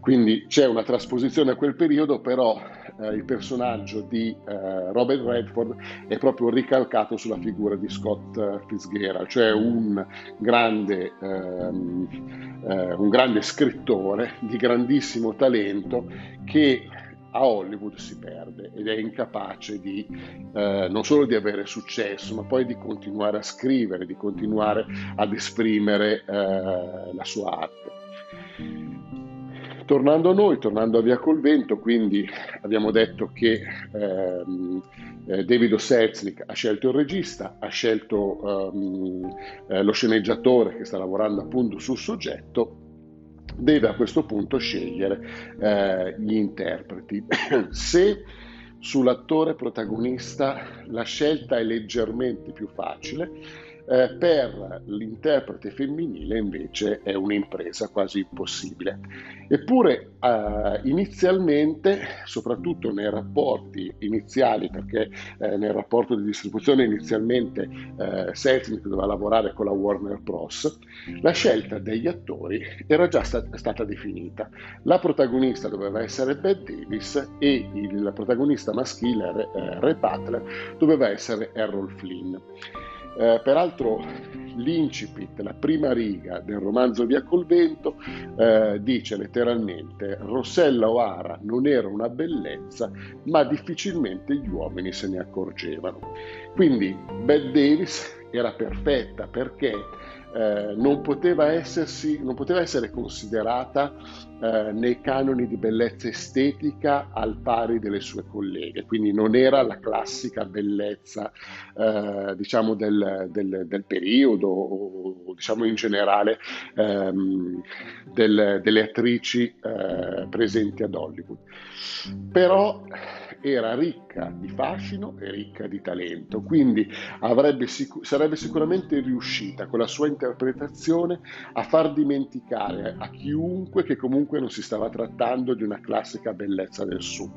Quindi 0.00 0.46
c'è 0.48 0.66
una 0.66 0.82
trasposizione 0.82 1.52
a 1.52 1.56
quel 1.56 1.76
periodo, 1.76 2.20
però 2.20 2.60
eh, 3.00 3.08
il 3.08 3.24
personaggio 3.24 4.00
di 4.00 4.34
eh, 4.46 4.92
Robert 4.92 5.24
Redford 5.24 5.76
è 6.08 6.18
proprio 6.18 6.50
ricalcato 6.50 7.16
sulla 7.16 7.38
figura 7.38 7.76
di 7.76 7.88
Scott 7.88 8.36
eh, 8.36 8.60
Fitzgerald, 8.66 9.28
cioè 9.28 9.52
un 9.52 10.04
grande, 10.38 11.12
ehm, 11.20 12.62
eh, 12.68 12.92
un 12.94 13.08
grande 13.08 13.42
scrittore 13.42 14.32
di 14.40 14.56
grandissimo 14.56 15.34
talento 15.34 16.06
che 16.44 16.88
a 17.32 17.44
Hollywood 17.44 17.96
si 17.96 18.18
perde 18.18 18.72
ed 18.74 18.86
è 18.88 18.94
incapace 18.94 19.80
di 19.80 20.06
eh, 20.54 20.88
non 20.90 21.04
solo 21.04 21.24
di 21.24 21.34
avere 21.34 21.66
successo, 21.66 22.34
ma 22.34 22.44
poi 22.44 22.66
di 22.66 22.76
continuare 22.76 23.38
a 23.38 23.42
scrivere, 23.42 24.06
di 24.06 24.14
continuare 24.14 24.84
ad 25.16 25.32
esprimere 25.32 26.24
eh, 26.26 27.14
la 27.14 27.24
sua 27.24 27.58
arte. 27.58 28.91
Tornando 29.84 30.30
a 30.30 30.34
noi, 30.34 30.58
tornando 30.58 30.98
a 30.98 31.02
Via 31.02 31.18
Colvento, 31.18 31.78
quindi 31.78 32.28
abbiamo 32.60 32.90
detto 32.90 33.30
che 33.32 33.62
ehm, 33.92 34.82
eh, 35.26 35.44
David 35.44 35.74
Selznick 35.76 36.44
ha 36.46 36.52
scelto 36.52 36.88
il 36.88 36.94
regista, 36.94 37.56
ha 37.58 37.68
scelto 37.68 38.72
ehm, 38.72 39.36
eh, 39.68 39.82
lo 39.82 39.92
sceneggiatore 39.92 40.76
che 40.76 40.84
sta 40.84 40.98
lavorando 40.98 41.42
appunto 41.42 41.78
sul 41.78 41.98
soggetto, 41.98 42.76
deve 43.56 43.88
a 43.88 43.94
questo 43.94 44.24
punto 44.24 44.58
scegliere 44.58 45.20
eh, 45.58 46.16
gli 46.18 46.34
interpreti. 46.34 47.24
Se 47.70 48.24
sull'attore 48.78 49.54
protagonista 49.54 50.82
la 50.86 51.04
scelta 51.04 51.58
è 51.58 51.62
leggermente 51.62 52.52
più 52.52 52.66
facile, 52.68 53.30
Eh, 53.84 54.16
per 54.16 54.82
l'interprete 54.86 55.70
femminile 55.70 56.38
invece 56.38 57.00
è 57.02 57.14
un'impresa 57.14 57.88
quasi 57.88 58.20
impossibile. 58.20 59.00
Eppure 59.48 60.12
eh, 60.20 60.80
inizialmente, 60.84 62.00
soprattutto 62.24 62.92
nei 62.92 63.10
rapporti 63.10 63.92
iniziali, 63.98 64.70
perché 64.70 65.10
eh, 65.38 65.56
nel 65.56 65.72
rapporto 65.72 66.14
di 66.14 66.24
distribuzione 66.24 66.84
inizialmente 66.84 67.68
eh, 67.98 68.30
Selznick 68.32 68.82
doveva 68.82 69.06
lavorare 69.06 69.52
con 69.52 69.66
la 69.66 69.72
Warner 69.72 70.20
Bros., 70.20 70.78
la 71.20 71.32
scelta 71.32 71.78
degli 71.78 72.06
attori 72.06 72.62
era 72.86 73.08
già 73.08 73.24
sta- 73.24 73.44
stata 73.54 73.84
definita. 73.84 74.48
La 74.84 75.00
protagonista 75.00 75.68
doveva 75.68 76.00
essere 76.00 76.36
Bette 76.36 76.72
Davis 76.72 77.30
e 77.38 77.68
il 77.74 78.12
protagonista 78.14 78.72
maschile, 78.72 79.48
eh, 79.54 79.80
Ray 79.80 79.94
Butler, 79.96 80.76
doveva 80.78 81.08
essere 81.08 81.50
Errol 81.52 81.90
Flynn. 81.90 82.36
Eh, 83.18 83.40
peraltro 83.42 84.00
l'incipit, 84.56 85.38
la 85.40 85.54
prima 85.54 85.92
riga 85.92 86.40
del 86.40 86.58
romanzo 86.58 87.06
Via 87.06 87.22
col 87.22 87.46
vento, 87.46 87.96
eh, 88.36 88.78
dice 88.82 89.16
letteralmente 89.16 90.16
Rossella 90.20 90.88
O'Hara 90.88 91.38
non 91.42 91.66
era 91.66 91.88
una 91.88 92.08
bellezza, 92.08 92.90
ma 93.24 93.44
difficilmente 93.44 94.34
gli 94.34 94.48
uomini 94.48 94.92
se 94.92 95.08
ne 95.08 95.18
accorgevano. 95.18 96.00
Quindi 96.54 96.96
Bette 97.24 97.50
Davis 97.50 98.20
era 98.30 98.52
perfetta 98.52 99.26
perché 99.26 99.72
eh, 100.34 100.74
non, 100.76 101.02
poteva 101.02 101.52
essersi, 101.52 102.22
non, 102.22 102.34
poteva 102.34 102.60
essere 102.60 102.90
considerata 102.90 103.94
eh, 104.40 104.72
nei 104.72 105.00
canoni 105.00 105.46
di 105.46 105.56
bellezza 105.56 106.08
estetica 106.08 107.10
al 107.12 107.36
pari 107.36 107.78
delle 107.78 108.00
sue 108.00 108.24
colleghe, 108.26 108.84
quindi 108.84 109.12
non 109.12 109.34
era 109.34 109.62
la 109.62 109.78
classica 109.78 110.44
bellezza 110.44 111.30
eh, 111.76 112.34
diciamo 112.36 112.74
del, 112.74 113.28
del, 113.30 113.66
del, 113.66 113.84
periodo 113.84 114.48
o 114.48 115.34
diciamo 115.34 115.64
in 115.64 115.74
generale 115.74 116.38
ehm, 116.76 117.60
del, 118.12 118.60
delle 118.62 118.82
attrici 118.82 119.54
eh, 119.62 120.26
presenti 120.28 120.82
ad 120.82 120.94
Hollywood. 120.94 121.38
Però 122.30 122.82
era 123.42 123.74
ricca 123.74 124.32
di 124.34 124.48
fascino 124.48 125.16
e 125.18 125.30
ricca 125.30 125.66
di 125.66 125.80
talento, 125.80 126.42
quindi 126.42 126.88
sic- 127.66 128.04
sarebbe 128.04 128.36
sicuramente 128.36 129.00
riuscita 129.00 129.66
con 129.66 129.80
la 129.80 129.86
sua 129.86 130.06
interpretazione 130.06 131.20
a 131.52 131.62
far 131.64 131.92
dimenticare 131.92 132.94
a 132.96 133.10
chiunque 133.10 133.82
che 133.82 133.96
comunque 133.96 134.38
non 134.38 134.50
si 134.50 134.62
stava 134.62 134.88
trattando 134.88 135.54
di 135.54 135.64
una 135.64 135.80
classica 135.80 136.32
bellezza 136.32 136.84
del 136.84 137.02
sud. 137.02 137.32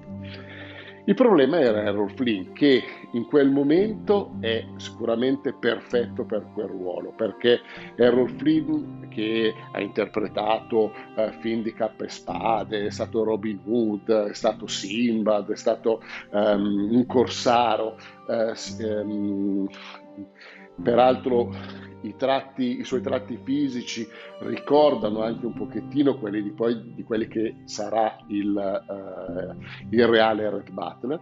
Il 1.08 1.14
problema 1.14 1.60
era 1.60 1.84
Errol 1.84 2.12
Flynn 2.12 2.52
che 2.54 2.84
in 3.12 3.26
quel 3.26 3.52
momento 3.52 4.38
è 4.40 4.66
sicuramente 4.78 5.54
perfetto 5.54 6.26
per 6.26 6.48
quel 6.52 6.66
ruolo 6.66 7.14
perché 7.16 7.62
Errol 7.96 8.30
Flynn 8.32 9.08
che 9.10 9.54
ha 9.72 9.80
interpretato 9.80 10.92
eh, 11.16 11.32
film 11.40 11.62
di 11.62 11.74
cappe 11.74 12.06
e 12.06 12.10
spade, 12.10 12.86
è 12.88 12.90
stato 12.90 13.24
Robin 13.24 13.62
Hood, 13.66 14.30
è 14.30 14.34
stato 14.34 14.66
Simbad, 14.66 15.52
è 15.52 15.56
stato 15.56 16.02
um, 16.32 16.90
un 16.92 17.06
corsaro, 17.06 17.98
eh, 18.28 18.54
um, 18.84 19.68
peraltro 20.82 21.52
i, 22.02 22.16
tratti, 22.18 22.80
i, 22.80 22.84
suoi 22.84 23.02
tratti 23.02 23.40
fisici 23.44 24.08
ricordano 24.40 25.24
anche 25.24 25.46
un 25.46 25.54
pochettino 25.54 26.18
quelli 26.18 26.42
di, 26.42 26.52
poi, 26.52 26.94
di 26.94 27.04
quelli 27.04 27.28
che 27.28 27.62
sarà 27.66 28.16
il, 28.28 28.54
uh, 28.56 29.64
il 29.90 30.08
reale 30.08 30.50
Red 30.50 30.70
Butler. 30.72 31.22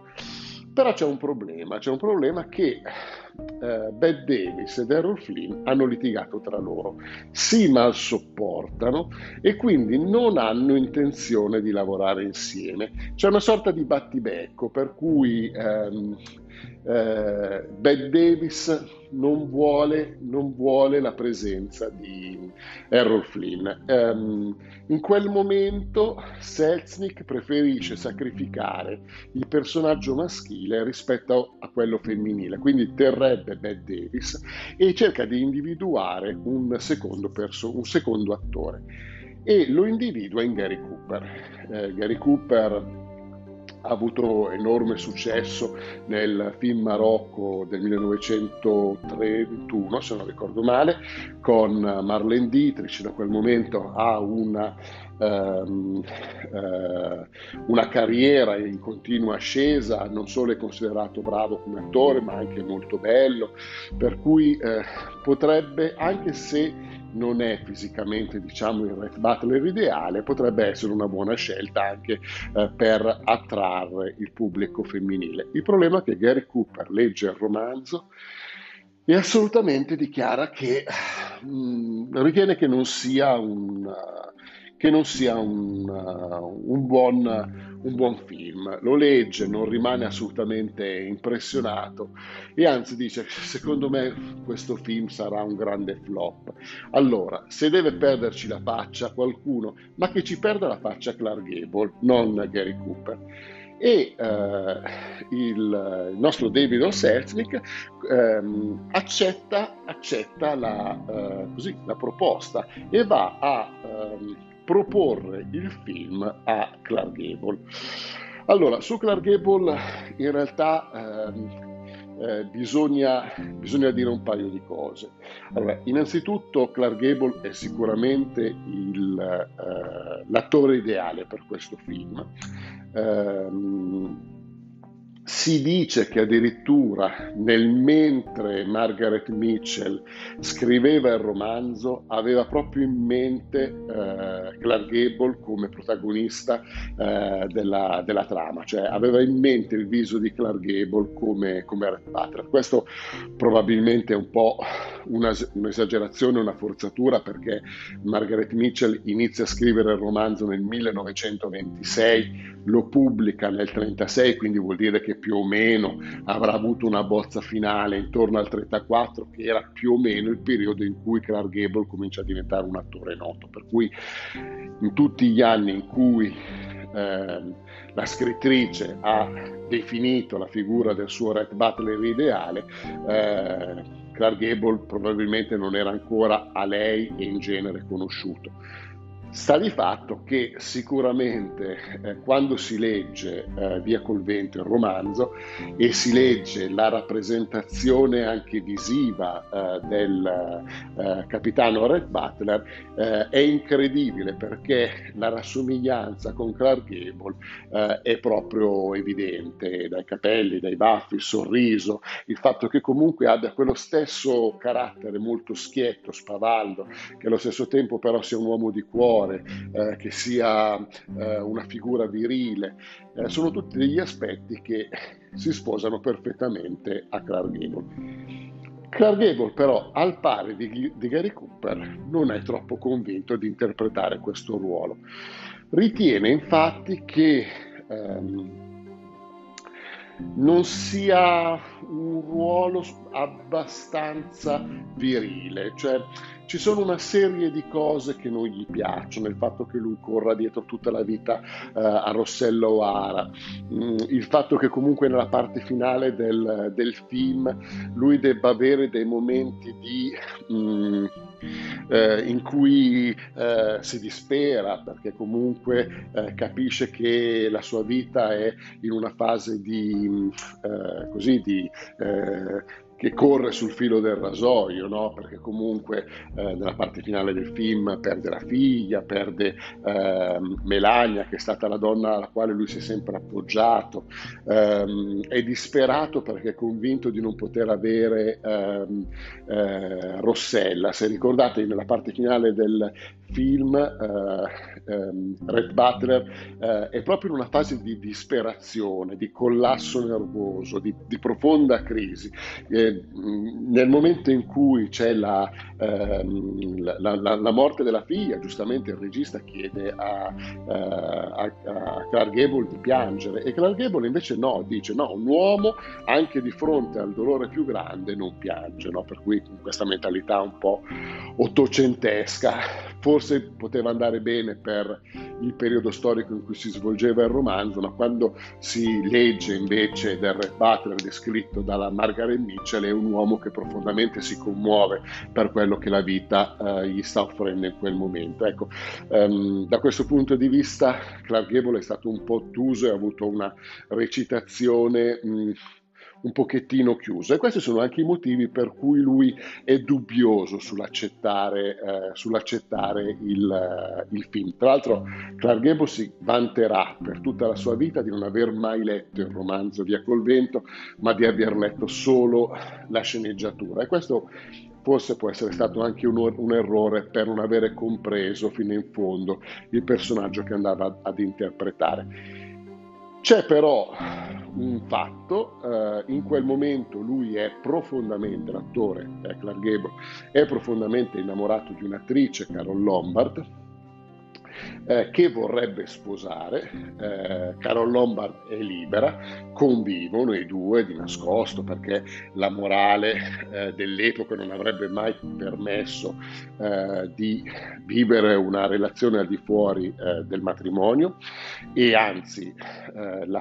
Però 0.74 0.92
c'è 0.92 1.04
un 1.04 1.18
problema, 1.18 1.78
c'è 1.78 1.90
un 1.90 1.98
problema 1.98 2.48
che 2.48 2.82
eh, 3.60 3.90
Bette 3.92 4.24
Davis 4.26 4.78
ed 4.78 4.90
Errol 4.90 5.20
Flynn 5.20 5.60
hanno 5.62 5.86
litigato 5.86 6.40
tra 6.40 6.58
loro, 6.58 6.96
si 7.30 7.70
mal 7.70 7.94
sopportano 7.94 9.08
e 9.40 9.54
quindi 9.54 9.98
non 9.98 10.36
hanno 10.36 10.74
intenzione 10.74 11.60
di 11.60 11.70
lavorare 11.70 12.24
insieme. 12.24 13.12
C'è 13.14 13.28
una 13.28 13.38
sorta 13.38 13.70
di 13.70 13.84
battibecco 13.84 14.68
per 14.68 14.94
cui 14.96 15.48
ehm, 15.54 16.16
eh, 16.86 17.66
Bette 17.78 18.08
Davis 18.10 18.84
non 19.10 19.48
vuole, 19.48 20.18
non 20.20 20.54
vuole, 20.54 21.00
la 21.00 21.12
presenza 21.12 21.88
di 21.88 22.50
Errol 22.88 23.24
Flynn. 23.24 23.66
Um, 23.86 24.56
in 24.88 25.00
quel 25.00 25.28
momento 25.28 26.22
Selznick 26.40 27.24
preferisce 27.24 27.96
sacrificare 27.96 29.00
il 29.32 29.46
personaggio 29.46 30.14
maschile 30.14 30.84
rispetto 30.84 31.56
a 31.60 31.68
quello 31.68 31.98
femminile, 31.98 32.58
quindi 32.58 32.92
terrebbe 32.94 33.56
Bette 33.56 33.82
Davis 33.84 34.40
e 34.76 34.94
cerca 34.94 35.24
di 35.24 35.40
individuare 35.40 36.36
un 36.42 36.74
secondo, 36.78 37.30
perso- 37.30 37.74
un 37.74 37.84
secondo 37.84 38.32
attore 38.34 38.82
e 39.44 39.70
lo 39.70 39.86
individua 39.86 40.42
in 40.42 40.54
Gary 40.54 40.80
Cooper. 40.80 41.66
Eh, 41.70 41.94
Gary 41.94 42.16
Cooper 42.16 43.03
ha 43.84 43.90
avuto 43.90 44.50
enorme 44.50 44.96
successo 44.96 45.76
nel 46.06 46.54
film 46.58 46.80
Marocco 46.82 47.64
del 47.68 47.82
1931, 47.82 50.00
se 50.00 50.16
non 50.16 50.26
ricordo 50.26 50.62
male, 50.62 50.96
con 51.40 51.80
Marlene 51.80 52.48
Dietrich, 52.48 53.02
da 53.02 53.10
quel 53.10 53.28
momento 53.28 53.92
ha 53.94 54.18
una, 54.20 54.74
um, 55.18 56.02
uh, 56.50 57.26
una 57.66 57.88
carriera 57.88 58.56
in 58.56 58.80
continua 58.80 59.34
ascesa, 59.34 60.08
non 60.10 60.28
solo 60.28 60.52
è 60.52 60.56
considerato 60.56 61.20
bravo 61.20 61.58
come 61.58 61.80
attore, 61.80 62.22
ma 62.22 62.32
anche 62.32 62.62
molto 62.62 62.96
bello, 62.96 63.50
per 63.98 64.18
cui 64.18 64.58
uh, 64.62 64.80
potrebbe, 65.22 65.94
anche 65.98 66.32
se 66.32 66.93
non 67.14 67.40
è 67.40 67.60
fisicamente 67.64 68.40
diciamo 68.40 68.84
il 68.84 68.92
Red 68.92 69.18
Butler 69.18 69.64
ideale, 69.64 70.22
potrebbe 70.22 70.66
essere 70.66 70.92
una 70.92 71.08
buona 71.08 71.34
scelta 71.34 71.82
anche 71.88 72.20
eh, 72.54 72.70
per 72.74 73.20
attrarre 73.24 74.14
il 74.18 74.30
pubblico 74.32 74.82
femminile. 74.84 75.48
Il 75.52 75.62
problema 75.62 75.98
è 75.98 76.02
che 76.02 76.16
Gary 76.16 76.46
Cooper 76.46 76.90
legge 76.90 77.26
il 77.26 77.36
romanzo 77.38 78.08
e 79.04 79.14
assolutamente 79.14 79.96
dichiara 79.96 80.50
che 80.50 80.84
mh, 81.42 81.48
mm, 81.48 82.16
ritiene 82.22 82.56
che 82.56 82.66
non 82.66 82.84
sia 82.84 83.36
un 83.36 83.86
che 84.84 84.90
non 84.90 85.06
sia 85.06 85.38
un, 85.38 85.88
uh, 85.88 86.62
un, 86.70 86.86
buon, 86.86 87.24
un, 87.80 87.94
buon, 87.94 88.18
film. 88.26 88.80
Lo 88.82 88.96
legge, 88.96 89.46
non 89.46 89.66
rimane 89.66 90.04
assolutamente 90.04 90.86
impressionato 90.86 92.10
e 92.54 92.66
anzi 92.66 92.94
dice 92.94 93.24
secondo 93.26 93.88
me 93.88 94.42
questo 94.44 94.76
film 94.76 95.06
sarà 95.06 95.42
un 95.42 95.56
grande 95.56 95.98
flop. 96.02 96.52
Allora, 96.90 97.46
se 97.48 97.70
deve 97.70 97.94
perderci 97.94 98.46
la 98.46 98.60
faccia 98.62 99.14
qualcuno, 99.14 99.74
ma 99.94 100.10
che 100.10 100.22
ci 100.22 100.38
perda 100.38 100.66
la 100.66 100.78
faccia 100.78 101.16
Clark 101.16 101.44
Gable, 101.44 101.92
non 102.00 102.46
Gary 102.50 102.76
Cooper 102.76 103.18
e 103.78 104.14
eh, 104.18 104.80
il, 105.30 106.14
nostro 106.18 106.50
David 106.50 106.82
O'Selznick 106.82 107.58
ehm, 108.10 108.88
accetta, 108.92 109.78
accetta 109.86 110.54
la, 110.54 111.02
eh, 111.08 111.48
così, 111.54 111.74
la, 111.86 111.96
proposta 111.96 112.66
e 112.90 113.04
va 113.04 113.38
a 113.40 113.70
ehm, 113.82 114.52
proporre 114.64 115.46
il 115.50 115.70
film 115.84 116.22
a 116.44 116.70
Clark 116.82 117.12
Gable. 117.12 117.58
Allora, 118.46 118.80
su 118.80 118.98
Clark 118.98 119.20
Gable 119.22 119.76
in 120.16 120.30
realtà 120.30 120.90
ehm, 120.92 121.64
eh, 122.20 122.44
bisogna, 122.44 123.32
bisogna, 123.58 123.90
dire 123.90 124.08
un 124.08 124.22
paio 124.22 124.48
di 124.48 124.60
cose. 124.66 125.10
Allora, 125.54 125.78
innanzitutto 125.84 126.70
Clark 126.70 126.96
Gable 126.96 127.40
è 127.42 127.52
sicuramente 127.52 128.42
il, 128.42 129.18
eh, 129.18 130.24
l'attore 130.28 130.76
ideale 130.76 131.24
per 131.26 131.44
questo 131.46 131.76
film. 131.84 132.24
Si 135.26 135.62
dice 135.62 136.06
che 136.06 136.20
addirittura 136.20 137.32
nel 137.34 137.70
mentre 137.70 138.66
Margaret 138.66 139.30
Mitchell 139.30 140.02
scriveva 140.40 141.14
il 141.14 141.18
romanzo 141.18 142.04
aveva 142.08 142.44
proprio 142.44 142.84
in 142.84 143.06
mente 143.06 143.62
eh, 143.64 144.58
Clark 144.58 144.86
Gable 144.86 145.38
come 145.40 145.70
protagonista 145.70 146.62
eh, 146.62 147.46
della, 147.48 148.02
della, 148.04 148.26
trama, 148.26 148.64
cioè 148.64 148.82
aveva 148.82 149.22
in 149.22 149.38
mente 149.38 149.76
il 149.76 149.88
viso 149.88 150.18
di 150.18 150.30
Clark 150.30 150.60
Gable 150.60 151.14
come, 151.14 151.64
come 151.64 151.88
Red 151.88 152.10
Butler. 152.10 152.46
Questo 152.50 152.86
probabilmente 153.34 154.12
è 154.12 154.16
un 154.16 154.28
po' 154.28 154.58
una, 155.04 155.32
un'esagerazione, 155.54 156.38
una 156.38 156.54
forzatura 156.54 157.20
perché 157.20 157.62
Margaret 158.02 158.52
Mitchell 158.52 159.00
inizia 159.04 159.44
a 159.44 159.46
scrivere 159.46 159.92
il 159.92 159.98
romanzo 159.98 160.46
nel 160.46 160.60
1926, 160.60 162.56
lo 162.64 162.88
pubblica 162.88 163.48
nel 163.48 163.70
1936, 163.72 164.36
quindi 164.36 164.58
vuol 164.58 164.76
dire 164.76 165.00
che 165.00 165.12
più 165.16 165.36
o 165.36 165.46
meno 165.46 165.98
avrà 166.24 166.52
avuto 166.52 166.86
una 166.86 167.02
bozza 167.04 167.40
finale 167.40 167.98
intorno 167.98 168.38
al 168.38 168.48
34, 168.48 169.30
che 169.30 169.42
era 169.42 169.68
più 169.72 169.92
o 169.92 169.98
meno 169.98 170.30
il 170.30 170.38
periodo 170.38 170.84
in 170.84 171.02
cui 171.02 171.20
Clark 171.20 171.48
Gable 171.48 171.86
comincia 171.86 172.20
a 172.20 172.24
diventare 172.24 172.66
un 172.66 172.76
attore 172.76 173.14
noto. 173.14 173.48
Per 173.48 173.66
cui 173.66 173.90
in 174.80 174.92
tutti 174.94 175.30
gli 175.30 175.42
anni 175.42 175.72
in 175.72 175.86
cui 175.86 176.34
eh, 176.94 177.54
la 177.94 178.06
scrittrice 178.06 178.96
ha 179.00 179.30
definito 179.68 180.38
la 180.38 180.46
figura 180.46 180.94
del 180.94 181.08
suo 181.08 181.32
Red 181.32 181.54
Butler 181.54 182.02
ideale, 182.02 182.64
eh, 183.08 184.02
Clark 184.12 184.38
Gable 184.38 184.78
probabilmente 184.86 185.56
non 185.56 185.74
era 185.74 185.90
ancora 185.90 186.50
a 186.52 186.64
lei 186.64 187.12
e 187.16 187.24
in 187.24 187.38
genere 187.40 187.84
conosciuto. 187.86 188.52
Sta 189.34 189.58
di 189.58 189.68
fatto 189.68 190.22
che 190.24 190.54
sicuramente 190.58 191.98
eh, 192.04 192.16
quando 192.20 192.56
si 192.56 192.78
legge 192.78 193.44
eh, 193.56 193.80
Via 193.80 194.00
col 194.00 194.22
vento, 194.22 194.58
il 194.58 194.64
romanzo, 194.64 195.32
e 195.76 195.92
si 195.92 196.12
legge 196.12 196.68
la 196.68 196.88
rappresentazione 196.88 198.24
anche 198.24 198.60
visiva 198.60 199.44
eh, 199.52 199.86
del 199.88 200.62
eh, 200.96 201.24
capitano 201.26 201.86
Red 201.86 202.06
Butler, 202.06 202.64
eh, 202.96 203.28
è 203.28 203.38
incredibile 203.38 204.34
perché 204.34 205.12
la 205.16 205.30
rassomiglianza 205.30 206.32
con 206.32 206.54
Clark 206.54 206.84
Gable 206.84 207.34
eh, 207.72 208.02
è 208.02 208.18
proprio 208.18 208.94
evidente, 208.94 209.88
dai 209.88 210.04
capelli, 210.04 210.60
dai 210.60 210.76
baffi, 210.76 211.16
il 211.16 211.22
sorriso, 211.22 212.02
il 212.26 212.38
fatto 212.38 212.68
che 212.68 212.80
comunque 212.80 213.26
abbia 213.26 213.52
quello 213.52 213.74
stesso 213.74 214.56
carattere 214.60 215.18
molto 215.18 215.54
schietto, 215.54 216.12
spavaldo, 216.12 216.86
che 217.18 217.26
allo 217.26 217.36
stesso 217.36 217.66
tempo 217.66 217.98
però 217.98 218.22
sia 218.22 218.38
un 218.38 218.46
uomo 218.46 218.70
di 218.70 218.82
cuore 218.82 219.22
cuore, 219.24 219.42
eh, 219.72 219.96
che 219.96 220.10
sia 220.10 220.76
eh, 220.76 221.40
una 221.40 221.64
figura 221.64 222.06
virile, 222.06 222.76
eh, 223.16 223.28
sono 223.28 223.50
tutti 223.50 223.78
degli 223.78 223.98
aspetti 223.98 224.60
che 224.62 224.88
si 225.34 225.52
sposano 225.52 226.00
perfettamente 226.00 227.06
a 227.08 227.22
Clark 227.22 227.50
Gable. 227.50 227.84
Clark 228.90 229.18
Gable 229.18 229.52
però, 229.52 229.90
al 229.92 230.20
pari 230.20 230.56
di, 230.56 230.92
di 230.94 231.08
Gary 231.08 231.32
Cooper, 231.32 231.98
non 232.08 232.30
è 232.30 232.42
troppo 232.42 232.76
convinto 232.76 233.36
di 233.36 233.46
interpretare 233.46 234.18
questo 234.18 234.56
ruolo. 234.56 234.98
Ritiene 235.70 236.28
infatti 236.28 237.02
che 237.04 237.46
ehm, 237.88 238.62
non 240.36 240.62
sia 240.62 241.58
un 241.88 242.20
ruolo 242.20 242.84
abbastanza 243.10 244.64
virile, 244.94 245.72
cioè 245.74 246.00
ci 246.46 246.58
sono 246.58 246.82
una 246.82 246.98
serie 246.98 247.50
di 247.50 247.64
cose 247.68 248.16
che 248.16 248.28
non 248.28 248.46
gli 248.46 248.66
piacciono, 248.66 249.28
il 249.28 249.36
fatto 249.36 249.66
che 249.66 249.78
lui 249.78 249.96
corra 250.00 250.34
dietro 250.34 250.64
tutta 250.64 250.90
la 250.90 251.02
vita 251.02 251.40
uh, 251.40 251.78
a 251.78 252.10
Rossella 252.10 252.68
O'Hara, 252.68 253.30
mm, 253.72 253.96
il 254.08 254.24
fatto 254.24 254.56
che 254.56 254.68
comunque 254.68 255.08
nella 255.08 255.28
parte 255.28 255.60
finale 255.60 256.14
del, 256.14 256.72
del 256.74 256.94
film 257.08 257.56
lui 257.94 258.18
debba 258.18 258.50
avere 258.50 258.88
dei 258.90 259.04
momenti 259.04 259.74
di... 259.80 260.12
Mm, 260.52 261.06
eh, 261.88 262.20
in 262.26 262.42
cui 262.42 263.14
eh, 263.34 263.78
si 263.80 264.00
dispera 264.00 264.78
perché 264.78 265.14
comunque 265.14 266.08
eh, 266.12 266.34
capisce 266.34 266.90
che 266.90 267.48
la 267.50 267.62
sua 267.62 267.82
vita 267.82 268.32
è 268.32 268.52
in 268.80 268.92
una 268.92 269.12
fase 269.14 269.60
di, 269.60 270.30
eh, 270.62 271.08
così, 271.10 271.40
di 271.40 271.70
eh, 271.98 272.64
che 273.04 273.12
corre 273.12 273.52
sul 273.52 273.70
filo 273.70 274.00
del 274.00 274.16
rasoio, 274.16 274.88
no? 274.88 275.12
perché 275.12 275.36
comunque 275.36 276.06
eh, 276.36 276.54
nella 276.54 276.72
parte 276.72 277.02
finale 277.02 277.34
del 277.34 277.50
film 277.52 277.98
perde 278.00 278.30
la 278.30 278.38
figlia, 278.38 279.02
perde 279.02 279.54
eh, 279.84 280.38
Melania, 280.62 281.26
che 281.26 281.36
è 281.36 281.38
stata 281.38 281.68
la 281.68 281.76
donna 281.76 282.14
alla 282.14 282.30
quale 282.32 282.54
lui 282.54 282.66
si 282.66 282.78
è 282.78 282.80
sempre 282.80 283.16
appoggiato, 283.16 284.06
ehm, 284.48 285.26
è 285.28 285.42
disperato 285.42 286.22
perché 286.22 286.50
è 286.50 286.54
convinto 286.54 287.10
di 287.10 287.20
non 287.20 287.34
poter 287.34 287.68
avere 287.68 288.40
ehm, 288.42 289.06
eh, 289.48 290.20
Rossella. 290.22 290.92
Se 290.92 291.06
ricordate, 291.06 291.66
nella 291.66 291.84
parte 291.84 292.10
finale 292.10 292.54
del 292.54 292.90
film 293.32 293.74
eh, 293.74 294.92
ehm, 294.92 295.36
Red 295.46 295.72
Butler 295.72 296.56
eh, 296.58 296.88
è 296.90 297.02
proprio 297.02 297.30
in 297.30 297.36
una 297.36 297.48
fase 297.48 297.82
di 297.82 297.98
disperazione, 297.98 299.16
di 299.16 299.30
collasso 299.30 300.04
nervoso, 300.06 300.78
di, 300.78 300.94
di 301.06 301.18
profonda 301.18 301.82
crisi. 301.82 302.30
Eh, 302.68 303.02
nel 303.12 303.88
momento 303.88 304.30
in 304.30 304.46
cui 304.46 304.88
c'è 304.88 305.12
la, 305.12 305.50
ehm, 305.78 306.82
la, 306.82 307.16
la, 307.16 307.34
la, 307.34 307.50
morte 307.50 307.82
della 307.82 308.04
figlia, 308.04 308.38
giustamente 308.38 308.90
il 308.90 308.96
regista 308.96 309.40
chiede 309.40 309.92
a, 309.96 310.34
a, 310.66 311.42
a, 311.42 312.08
Clark 312.10 312.30
Gable 312.30 312.66
di 312.68 312.78
piangere 312.78 313.42
e 313.42 313.52
Clark 313.52 313.76
Gable 313.76 314.06
invece 314.06 314.36
no, 314.36 314.64
dice 314.66 314.94
no, 314.94 315.12
un 315.12 315.26
uomo 315.26 315.74
anche 316.06 316.40
di 316.40 316.50
fronte 316.50 316.98
al 316.98 317.12
dolore 317.12 317.48
più 317.48 317.64
grande 317.64 318.14
non 318.14 318.38
piange, 318.38 318.90
no? 318.90 319.02
per 319.02 319.20
cui 319.22 319.42
questa 319.62 319.84
mentalità 319.84 320.40
un 320.40 320.58
po' 320.58 320.82
ottocentesca 321.36 322.92
forse 323.14 323.42
poteva 323.42 323.90
andare 323.90 324.20
bene 324.20 324.56
per 324.56 325.00
il 325.40 325.54
periodo 325.54 325.92
storico 325.92 326.32
in 326.32 326.44
cui 326.44 326.56
si 326.56 326.70
svolgeva 326.70 327.22
il 327.22 327.28
romanzo, 327.28 327.80
ma 327.80 327.90
quando 327.90 328.36
si 328.58 329.08
legge 329.08 329.54
invece 329.54 330.18
del 330.18 330.32
Red 330.32 330.56
Butler 330.56 330.96
descritto 330.96 331.60
dalla 331.60 331.90
Margaret 331.90 332.40
Mitchell 332.40 332.82
è 332.82 332.90
un 332.90 333.12
uomo 333.12 333.38
che 333.38 333.52
profondamente 333.52 334.20
si 334.20 334.36
commuove 334.36 335.00
per 335.32 335.52
quello 335.52 335.78
che 335.78 335.90
la 335.90 336.00
vita 336.00 336.56
eh, 336.56 336.88
gli 336.88 337.02
sta 337.02 337.22
offrendo 337.22 337.66
in 337.66 337.76
quel 337.78 337.94
momento. 337.94 338.46
Ecco, 338.46 338.68
um, 339.10 339.68
da 339.68 339.78
questo 339.78 340.06
punto 340.06 340.34
di 340.34 340.48
vista 340.48 340.98
Clark 341.22 341.52
Gable 341.52 341.78
è 341.78 341.82
stato 341.82 342.08
un 342.08 342.24
po' 342.24 342.34
ottuso 342.34 342.86
e 342.86 342.90
ha 342.90 342.94
avuto 342.94 343.28
una 343.28 343.54
recitazione 343.88 345.20
mh, 345.22 345.52
un 346.24 346.32
pochettino 346.32 346.96
chiuso 346.96 347.34
e 347.34 347.38
questi 347.38 347.60
sono 347.60 347.80
anche 347.80 348.00
i 348.00 348.04
motivi 348.04 348.48
per 348.48 348.74
cui 348.74 349.00
lui 349.00 349.34
è 349.62 349.78
dubbioso 349.78 350.58
sull'accettare, 350.58 351.70
eh, 351.70 352.10
sull'accettare 352.14 353.18
il, 353.22 353.50
eh, 353.50 354.14
il, 354.14 354.26
film. 354.30 354.54
Tra 354.56 354.68
l'altro 354.68 355.04
Clark 355.36 355.60
Gable 355.60 355.86
si 355.86 356.10
vanterà 356.18 356.96
per 357.02 357.20
tutta 357.20 357.46
la 357.46 357.56
sua 357.56 357.76
vita 357.76 358.02
di 358.02 358.10
non 358.10 358.22
aver 358.22 358.52
mai 358.52 358.82
letto 358.82 359.20
il 359.20 359.28
romanzo 359.28 359.82
Via 359.84 360.02
col 360.02 360.22
vento, 360.22 360.64
ma 360.98 361.12
di 361.12 361.26
aver 361.26 361.56
letto 361.56 361.86
solo 361.86 362.52
la 362.88 363.00
sceneggiatura 363.00 363.82
e 363.82 363.86
questo 363.86 364.30
forse 364.82 365.16
può 365.16 365.30
essere 365.30 365.52
stato 365.52 365.82
anche 365.82 366.06
un, 366.06 366.16
un, 366.18 366.52
errore 366.52 367.04
per 367.04 367.26
non 367.26 367.38
avere 367.38 367.72
compreso 367.72 368.50
fino 368.50 368.74
in 368.74 368.84
fondo 368.92 369.40
il 369.70 369.82
personaggio 369.82 370.42
che 370.42 370.52
andava 370.52 371.00
ad 371.02 371.18
interpretare. 371.18 372.43
C'è 373.24 373.46
però 373.46 373.90
un 374.56 374.82
fatto, 374.86 375.58
eh, 375.62 376.04
in 376.08 376.24
quel 376.24 376.44
momento 376.44 376.98
lui 376.98 377.36
è 377.36 377.50
profondamente, 377.62 378.52
l'attore 378.52 379.08
eh, 379.22 379.38
Clark 379.38 379.60
Gable, 379.60 379.92
è 380.30 380.44
profondamente 380.44 381.18
innamorato 381.18 381.72
di 381.72 381.84
un'attrice, 381.86 382.46
Carol 382.46 382.82
Lombard, 382.82 383.42
eh, 384.86 385.10
che 385.10 385.30
vorrebbe 385.30 385.86
sposare. 385.86 386.70
Eh, 387.00 387.54
Carol 387.58 387.90
Lombard 387.90 388.48
è 388.48 388.56
libera, 388.56 389.18
convivono 389.52 390.34
i 390.34 390.46
due 390.46 390.84
di 390.84 390.94
nascosto 390.94 391.62
perché 391.62 392.04
la 392.34 392.50
morale 392.50 393.14
eh, 393.50 393.72
dell'epoca 393.74 394.34
non 394.34 394.50
avrebbe 394.50 394.88
mai 394.88 395.14
permesso 395.36 396.16
eh, 396.58 397.10
di 397.14 397.42
vivere 397.86 398.34
una 398.34 398.66
relazione 398.66 399.18
al 399.18 399.26
di 399.26 399.40
fuori 399.42 399.86
eh, 399.86 400.24
del 400.24 400.42
matrimonio 400.42 401.16
e 401.72 401.94
anzi 401.94 402.54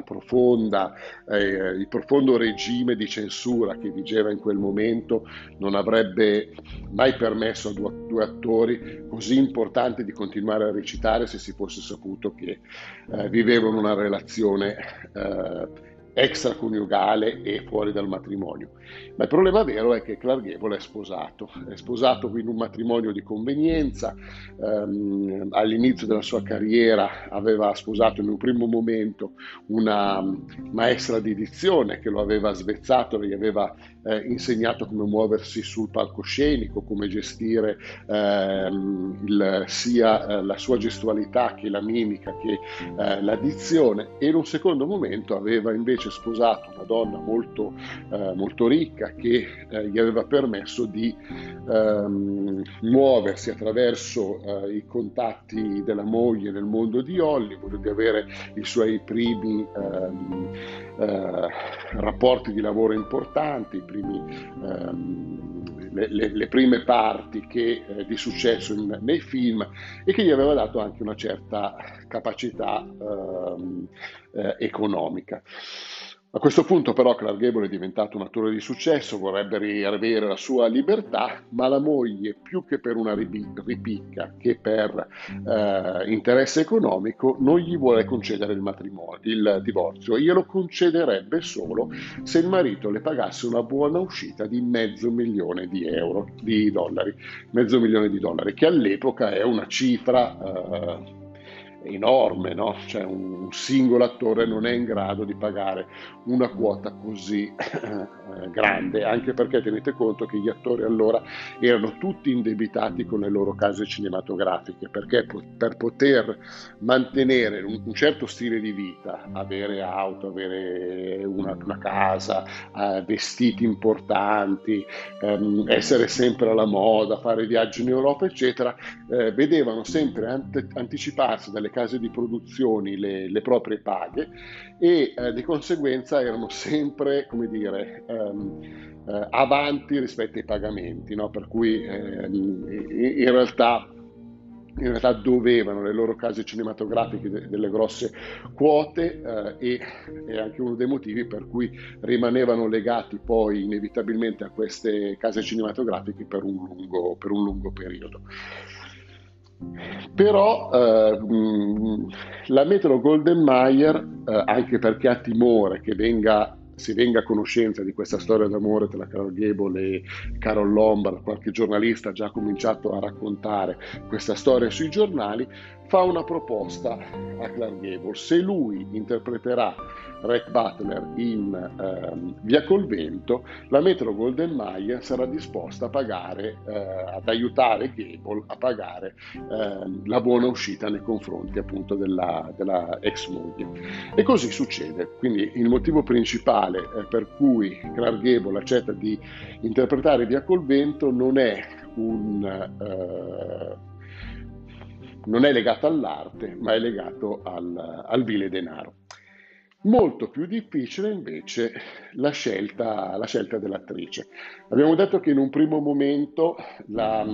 profonda, 0.03 0.93
il 1.27 1.87
profondo 1.89 2.37
regime 2.37 2.95
di 2.95 3.07
censura 3.07 3.77
che 3.77 3.89
vigeva 3.89 4.31
in 4.31 4.39
quel 4.39 4.57
momento 4.57 5.27
non 5.59 5.75
avrebbe 5.75 6.51
mai 6.91 7.15
permesso 7.15 7.69
a 7.69 7.73
due, 7.73 7.93
due 8.07 8.23
attori 8.23 9.05
così 9.09 9.37
importanti 9.37 10.03
di 10.03 10.11
continuare 10.11 10.65
a 10.65 10.71
recitare 10.71 11.02
se 11.27 11.37
si 11.37 11.51
fosse 11.51 11.81
saputo 11.81 12.33
che 12.33 12.59
eh, 13.11 13.29
vivevano 13.29 13.79
una 13.79 13.93
relazione 13.93 14.77
eh, 15.13 15.67
extraconiugale 16.13 17.41
e 17.41 17.63
fuori 17.67 17.91
dal 17.91 18.07
matrimonio. 18.07 18.69
Ma 19.15 19.23
il 19.23 19.29
problema 19.29 19.63
vero 19.63 19.93
è 19.93 20.01
che 20.01 20.17
Clark 20.17 20.43
Gable 20.43 20.77
è 20.77 20.79
sposato, 20.79 21.49
è 21.67 21.75
sposato 21.75 22.31
in 22.37 22.47
un 22.47 22.55
matrimonio 22.55 23.11
di 23.11 23.23
convenienza, 23.23 24.15
ehm, 24.61 25.47
all'inizio 25.51 26.05
della 26.05 26.21
sua 26.21 26.43
carriera 26.43 27.29
aveva 27.29 27.73
sposato 27.73 28.21
in 28.21 28.29
un 28.29 28.37
primo 28.37 28.67
momento 28.67 29.31
una 29.67 30.23
maestra 30.71 31.19
di 31.19 31.31
edizione 31.31 31.99
che 31.99 32.09
lo 32.09 32.21
aveva 32.21 32.53
svezzato, 32.53 33.23
gli 33.23 33.33
aveva 33.33 33.73
eh, 34.03 34.17
insegnato 34.27 34.85
come 34.85 35.03
muoversi 35.05 35.61
sul 35.61 35.89
palcoscenico, 35.89 36.81
come 36.81 37.07
gestire 37.07 37.77
ehm, 38.07 39.19
il, 39.25 39.63
sia 39.67 40.25
eh, 40.25 40.43
la 40.43 40.57
sua 40.57 40.77
gestualità 40.77 41.53
che 41.53 41.69
la 41.69 41.81
mimica 41.81 42.35
che 42.37 42.59
eh, 42.97 43.21
la 43.21 43.35
dizione 43.35 44.09
e 44.19 44.27
in 44.27 44.35
un 44.35 44.45
secondo 44.45 44.85
momento 44.85 45.35
aveva 45.35 45.73
invece 45.73 46.09
sposato 46.09 46.71
una 46.73 46.83
donna 46.83 47.17
molto, 47.17 47.73
eh, 48.09 48.33
molto 48.35 48.67
ricca, 48.67 49.13
che 49.15 49.47
gli 49.91 49.97
aveva 49.97 50.23
permesso 50.23 50.85
di 50.85 51.15
ehm, 51.69 52.61
muoversi 52.81 53.49
attraverso 53.49 54.39
eh, 54.41 54.75
i 54.75 54.85
contatti 54.85 55.83
della 55.83 56.03
moglie 56.03 56.51
nel 56.51 56.63
mondo 56.63 57.01
di 57.01 57.19
Hollywood, 57.19 57.77
di 57.77 57.89
avere 57.89 58.25
i 58.55 58.63
suoi 58.63 58.99
primi 59.03 59.65
ehm, 59.75 60.49
eh, 60.99 61.47
rapporti 61.93 62.53
di 62.53 62.61
lavoro 62.61 62.93
importanti, 62.93 63.81
primi, 63.93 64.23
ehm, 64.65 65.93
le, 65.93 66.07
le, 66.09 66.27
le, 66.29 66.47
prime 66.47 66.83
parti 66.83 67.45
che, 67.45 67.83
eh, 67.87 68.05
di 68.05 68.17
successo 68.17 68.73
in, 68.73 68.97
nei 69.01 69.19
film 69.19 69.65
e 70.03 70.11
che 70.11 70.23
gli 70.23 70.31
aveva 70.31 70.53
dato 70.53 70.79
anche 70.79 71.03
una 71.03 71.15
certa 71.15 71.75
capacità 72.07 72.83
ehm, 72.83 73.87
eh, 74.33 74.55
economica. 74.59 75.41
A 76.35 76.39
questo 76.39 76.63
punto 76.63 76.93
però 76.93 77.13
Clark 77.13 77.37
Gable 77.37 77.67
è 77.67 77.69
diventato 77.69 78.17
un 78.17 78.23
attore 78.23 78.49
di 78.49 78.59
successo, 78.59 79.19
vorrebbe 79.19 79.59
riavere 79.59 80.25
la 80.25 80.35
sua 80.35 80.65
libertà, 80.65 81.43
ma 81.49 81.67
la 81.67 81.77
moglie 81.77 82.35
più 82.41 82.65
che 82.65 82.79
per 82.79 82.95
una 82.95 83.13
ripicca 83.13 84.33
che 84.35 84.57
per 84.59 85.09
eh, 85.45 86.11
interesse 86.11 86.61
economico 86.61 87.37
non 87.39 87.59
gli 87.59 87.77
vuole 87.77 88.05
concedere 88.05 88.53
il 88.53 88.61
matrimonio, 88.61 89.19
il 89.21 89.61
divorzio, 89.63 90.17
glielo 90.17 90.43
concederebbe 90.45 91.39
solo 91.41 91.91
se 92.23 92.39
il 92.39 92.47
marito 92.47 92.89
le 92.89 93.01
pagasse 93.01 93.45
una 93.45 93.61
buona 93.61 93.99
uscita 93.99 94.47
di 94.47 94.59
mezzo 94.59 95.11
milione 95.11 95.67
di 95.67 95.85
euro, 95.85 96.29
di 96.41 96.71
dollari, 96.71 97.13
mezzo 97.51 97.79
milione 97.79 98.09
di 98.09 98.17
dollari, 98.17 98.55
che 98.55 98.65
all'epoca 98.65 99.29
è 99.29 99.43
una 99.43 99.67
cifra 99.67 100.35
eh, 100.39 101.21
enorme, 101.83 102.53
no? 102.53 102.75
cioè 102.87 103.03
un 103.03 103.51
singolo 103.51 104.03
attore 104.03 104.45
non 104.45 104.65
è 104.65 104.71
in 104.71 104.85
grado 104.85 105.23
di 105.23 105.35
pagare 105.35 105.87
una 106.25 106.49
quota 106.49 106.91
così 106.91 107.53
eh, 107.57 108.49
grande, 108.49 109.03
anche 109.03 109.33
perché 109.33 109.61
tenete 109.61 109.93
conto 109.93 110.25
che 110.25 110.39
gli 110.39 110.49
attori 110.49 110.83
allora 110.83 111.21
erano 111.59 111.97
tutti 111.97 112.31
indebitati 112.31 113.05
con 113.05 113.21
le 113.21 113.29
loro 113.29 113.53
case 113.55 113.85
cinematografiche, 113.85 114.89
perché 114.89 115.25
per 115.57 115.77
poter 115.77 116.37
mantenere 116.79 117.61
un, 117.61 117.93
certo 117.93 118.25
stile 118.25 118.59
di 118.59 118.71
vita, 118.71 119.29
avere 119.31 119.81
auto, 119.81 120.27
avere 120.27 121.23
una, 121.23 121.55
una 121.63 121.77
casa, 121.77 122.43
eh, 122.75 123.03
vestiti 123.05 123.63
importanti, 123.63 124.83
ehm, 125.21 125.65
essere 125.67 126.07
sempre 126.07 126.49
alla 126.49 126.65
moda, 126.65 127.19
fare 127.19 127.45
viaggi 127.45 127.81
in 127.81 127.89
Europa, 127.89 128.25
eccetera, 128.25 128.75
eh, 129.09 129.31
vedevano 129.31 129.83
sempre 129.83 130.41
anticiparsi 130.73 131.51
dalle 131.51 131.69
case 131.73 131.99
di 131.99 132.09
produzioni 132.09 132.97
le, 132.97 133.29
le 133.29 133.41
proprie 133.41 133.79
paghe 133.79 134.29
e 134.79 135.13
eh, 135.15 135.33
di 135.33 135.43
conseguenza 135.43 136.21
erano 136.21 136.47
sempre, 136.49 137.25
come 137.27 137.47
dire, 137.49 138.05
ehm, 138.07 138.59
eh, 139.05 139.27
avanti 139.31 139.99
rispetto 139.99 140.37
ai 140.37 140.45
pagamenti, 140.45 141.15
no? 141.15 141.29
per 141.29 141.47
cui 141.47 141.83
ehm, 141.83 142.65
in 142.69 143.31
realtà 143.31 143.87
in 144.75 144.87
realtà 144.87 145.13
dovevano 145.13 145.83
le 145.83 145.93
loro 145.93 146.15
case 146.15 146.43
cinematografiche 146.43 147.29
de- 147.29 147.47
delle 147.47 147.69
grosse 147.69 148.11
quote 148.53 149.21
eh, 149.21 149.55
e 149.59 149.79
è 150.25 150.37
anche 150.37 150.61
uno 150.61 150.75
dei 150.75 150.87
motivi 150.87 151.25
per 151.25 151.47
cui 151.47 151.69
rimanevano 152.01 152.67
legati 152.67 153.19
poi 153.23 153.63
inevitabilmente 153.63 154.43
a 154.43 154.49
queste 154.49 155.15
case 155.17 155.43
cinematografiche 155.43 156.25
per 156.25 156.43
un 156.43 156.55
lungo, 156.55 157.15
per 157.15 157.31
un 157.31 157.43
lungo 157.43 157.71
periodo. 157.71 158.21
Però 160.15 160.69
eh, 160.71 161.19
la 162.47 162.63
Metro 162.65 162.99
Golden 162.99 163.43
Mayer, 163.43 163.95
eh, 164.27 164.43
anche 164.45 164.77
perché 164.77 165.07
ha 165.07 165.15
timore 165.15 165.81
che 165.81 165.95
venga, 165.95 166.55
si 166.75 166.93
venga 166.93 167.19
a 167.19 167.23
conoscenza 167.23 167.83
di 167.83 167.93
questa 167.93 168.19
storia 168.19 168.47
d'amore 168.47 168.87
tra 168.87 169.07
Carol 169.07 169.33
Gable 169.33 169.81
e 169.81 170.03
Carol 170.37 170.71
Lombard, 170.71 171.23
qualche 171.23 171.51
giornalista 171.51 172.09
ha 172.09 172.13
già 172.13 172.29
cominciato 172.29 172.95
a 172.95 172.99
raccontare 172.99 173.77
questa 174.07 174.35
storia 174.35 174.69
sui 174.69 174.89
giornali, 174.89 175.47
fa 175.93 176.01
una 176.01 176.23
proposta 176.23 176.97
a 177.39 177.49
Clark 177.51 177.79
Gable. 177.79 178.15
Se 178.15 178.37
lui 178.39 178.83
interpreterà 178.93 179.75
Rec 180.21 180.49
Butler 180.49 181.07
in 181.17 181.53
ehm, 181.53 182.33
Via 182.41 182.63
col 182.63 182.87
Vento, 182.87 183.43
la 183.67 183.79
Metro 183.79 184.15
Golden 184.15 184.55
Mayer 184.55 185.03
sarà 185.03 185.27
disposta 185.27 185.85
a 185.85 185.89
pagare, 185.89 186.57
eh, 186.65 186.75
ad 187.15 187.27
aiutare 187.27 187.93
Gable 187.93 188.41
a 188.47 188.55
pagare 188.55 189.13
eh, 189.35 190.01
la 190.05 190.19
buona 190.19 190.47
uscita 190.47 190.89
nei 190.89 191.03
confronti 191.03 191.59
appunto 191.59 191.93
della, 191.93 192.51
della, 192.57 192.97
ex 192.99 193.27
moglie. 193.27 193.67
E 194.15 194.23
così 194.23 194.49
succede. 194.49 195.07
Quindi 195.19 195.51
il 195.53 195.69
motivo 195.69 196.01
principale 196.01 196.79
eh, 196.79 197.03
per 197.07 197.35
cui 197.35 197.79
Clark 197.93 198.19
Gable 198.19 198.57
accetta 198.57 198.93
di 198.93 199.19
interpretare 199.59 200.25
Via 200.25 200.41
col 200.41 200.65
Vento 200.65 201.11
non 201.11 201.37
è 201.37 201.63
un 201.97 202.43
eh, 202.81 203.91
non 205.25 205.45
è 205.45 205.51
legato 205.51 205.87
all'arte, 205.87 206.55
ma 206.59 206.73
è 206.73 206.79
legato 206.79 207.41
al, 207.43 208.05
al 208.07 208.23
vile 208.23 208.49
denaro. 208.49 208.93
Molto 209.85 210.29
più 210.29 210.45
difficile 210.45 211.11
invece 211.11 211.73
la 212.13 212.29
scelta, 212.29 213.17
la 213.17 213.25
scelta, 213.25 213.57
dell'attrice. 213.57 214.27
Abbiamo 214.69 214.95
detto 214.95 215.19
che 215.19 215.31
in 215.31 215.37
un 215.37 215.49
primo 215.49 215.79
momento 215.79 216.55
la 216.87 217.25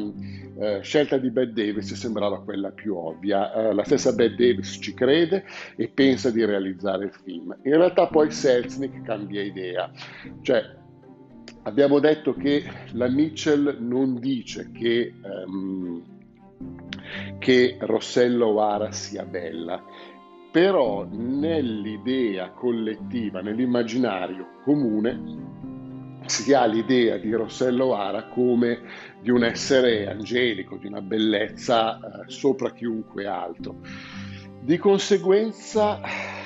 eh, 0.60 0.80
scelta 0.82 1.18
di 1.18 1.30
Bette 1.30 1.54
Davis 1.54 1.94
sembrava 1.94 2.42
quella 2.42 2.72
più 2.72 2.96
ovvia. 2.96 3.54
Eh, 3.54 3.74
la 3.76 3.84
stessa 3.84 4.14
Bette 4.14 4.48
Davis 4.48 4.80
ci 4.82 4.96
crede 4.96 5.46
e 5.76 5.90
pensa 5.90 6.32
di 6.32 6.44
realizzare 6.44 7.06
il 7.06 7.14
film. 7.24 7.56
In 7.66 7.76
realtà 7.76 8.08
poi 8.08 8.32
Selznick 8.32 9.04
cambia 9.04 9.44
idea. 9.44 9.92
Cioè, 10.42 10.76
abbiamo 11.64 12.00
detto 12.00 12.34
che 12.34 12.64
la 12.94 13.10
Mitchell 13.10 13.78
non 13.80 14.20
dice 14.20 14.72
che... 14.72 15.14
Um, 15.22 16.18
che 17.40 17.78
Rossella 17.80 18.46
O'Hara 18.46 18.92
sia 18.92 19.26
bella, 19.26 19.84
però 20.52 21.06
nell'idea 21.10 22.52
collettiva, 22.52 23.42
nell'immaginario 23.42 24.48
comune, 24.64 25.48
si 26.26 26.54
ha 26.54 26.66
l'idea 26.66 27.18
di 27.18 27.32
Rossella 27.32 27.86
O'Hara 27.86 28.28
come 28.28 28.82
di 29.22 29.32
un 29.32 29.44
essere 29.44 30.08
angelico, 30.08 30.78
di 30.78 30.88
una 30.88 31.02
bellezza 31.02 31.98
eh, 31.98 32.30
sopra 32.30 32.72
chiunque 32.72 33.26
altro. 33.26 33.78
Di 34.62 34.78
conseguenza 34.78 36.00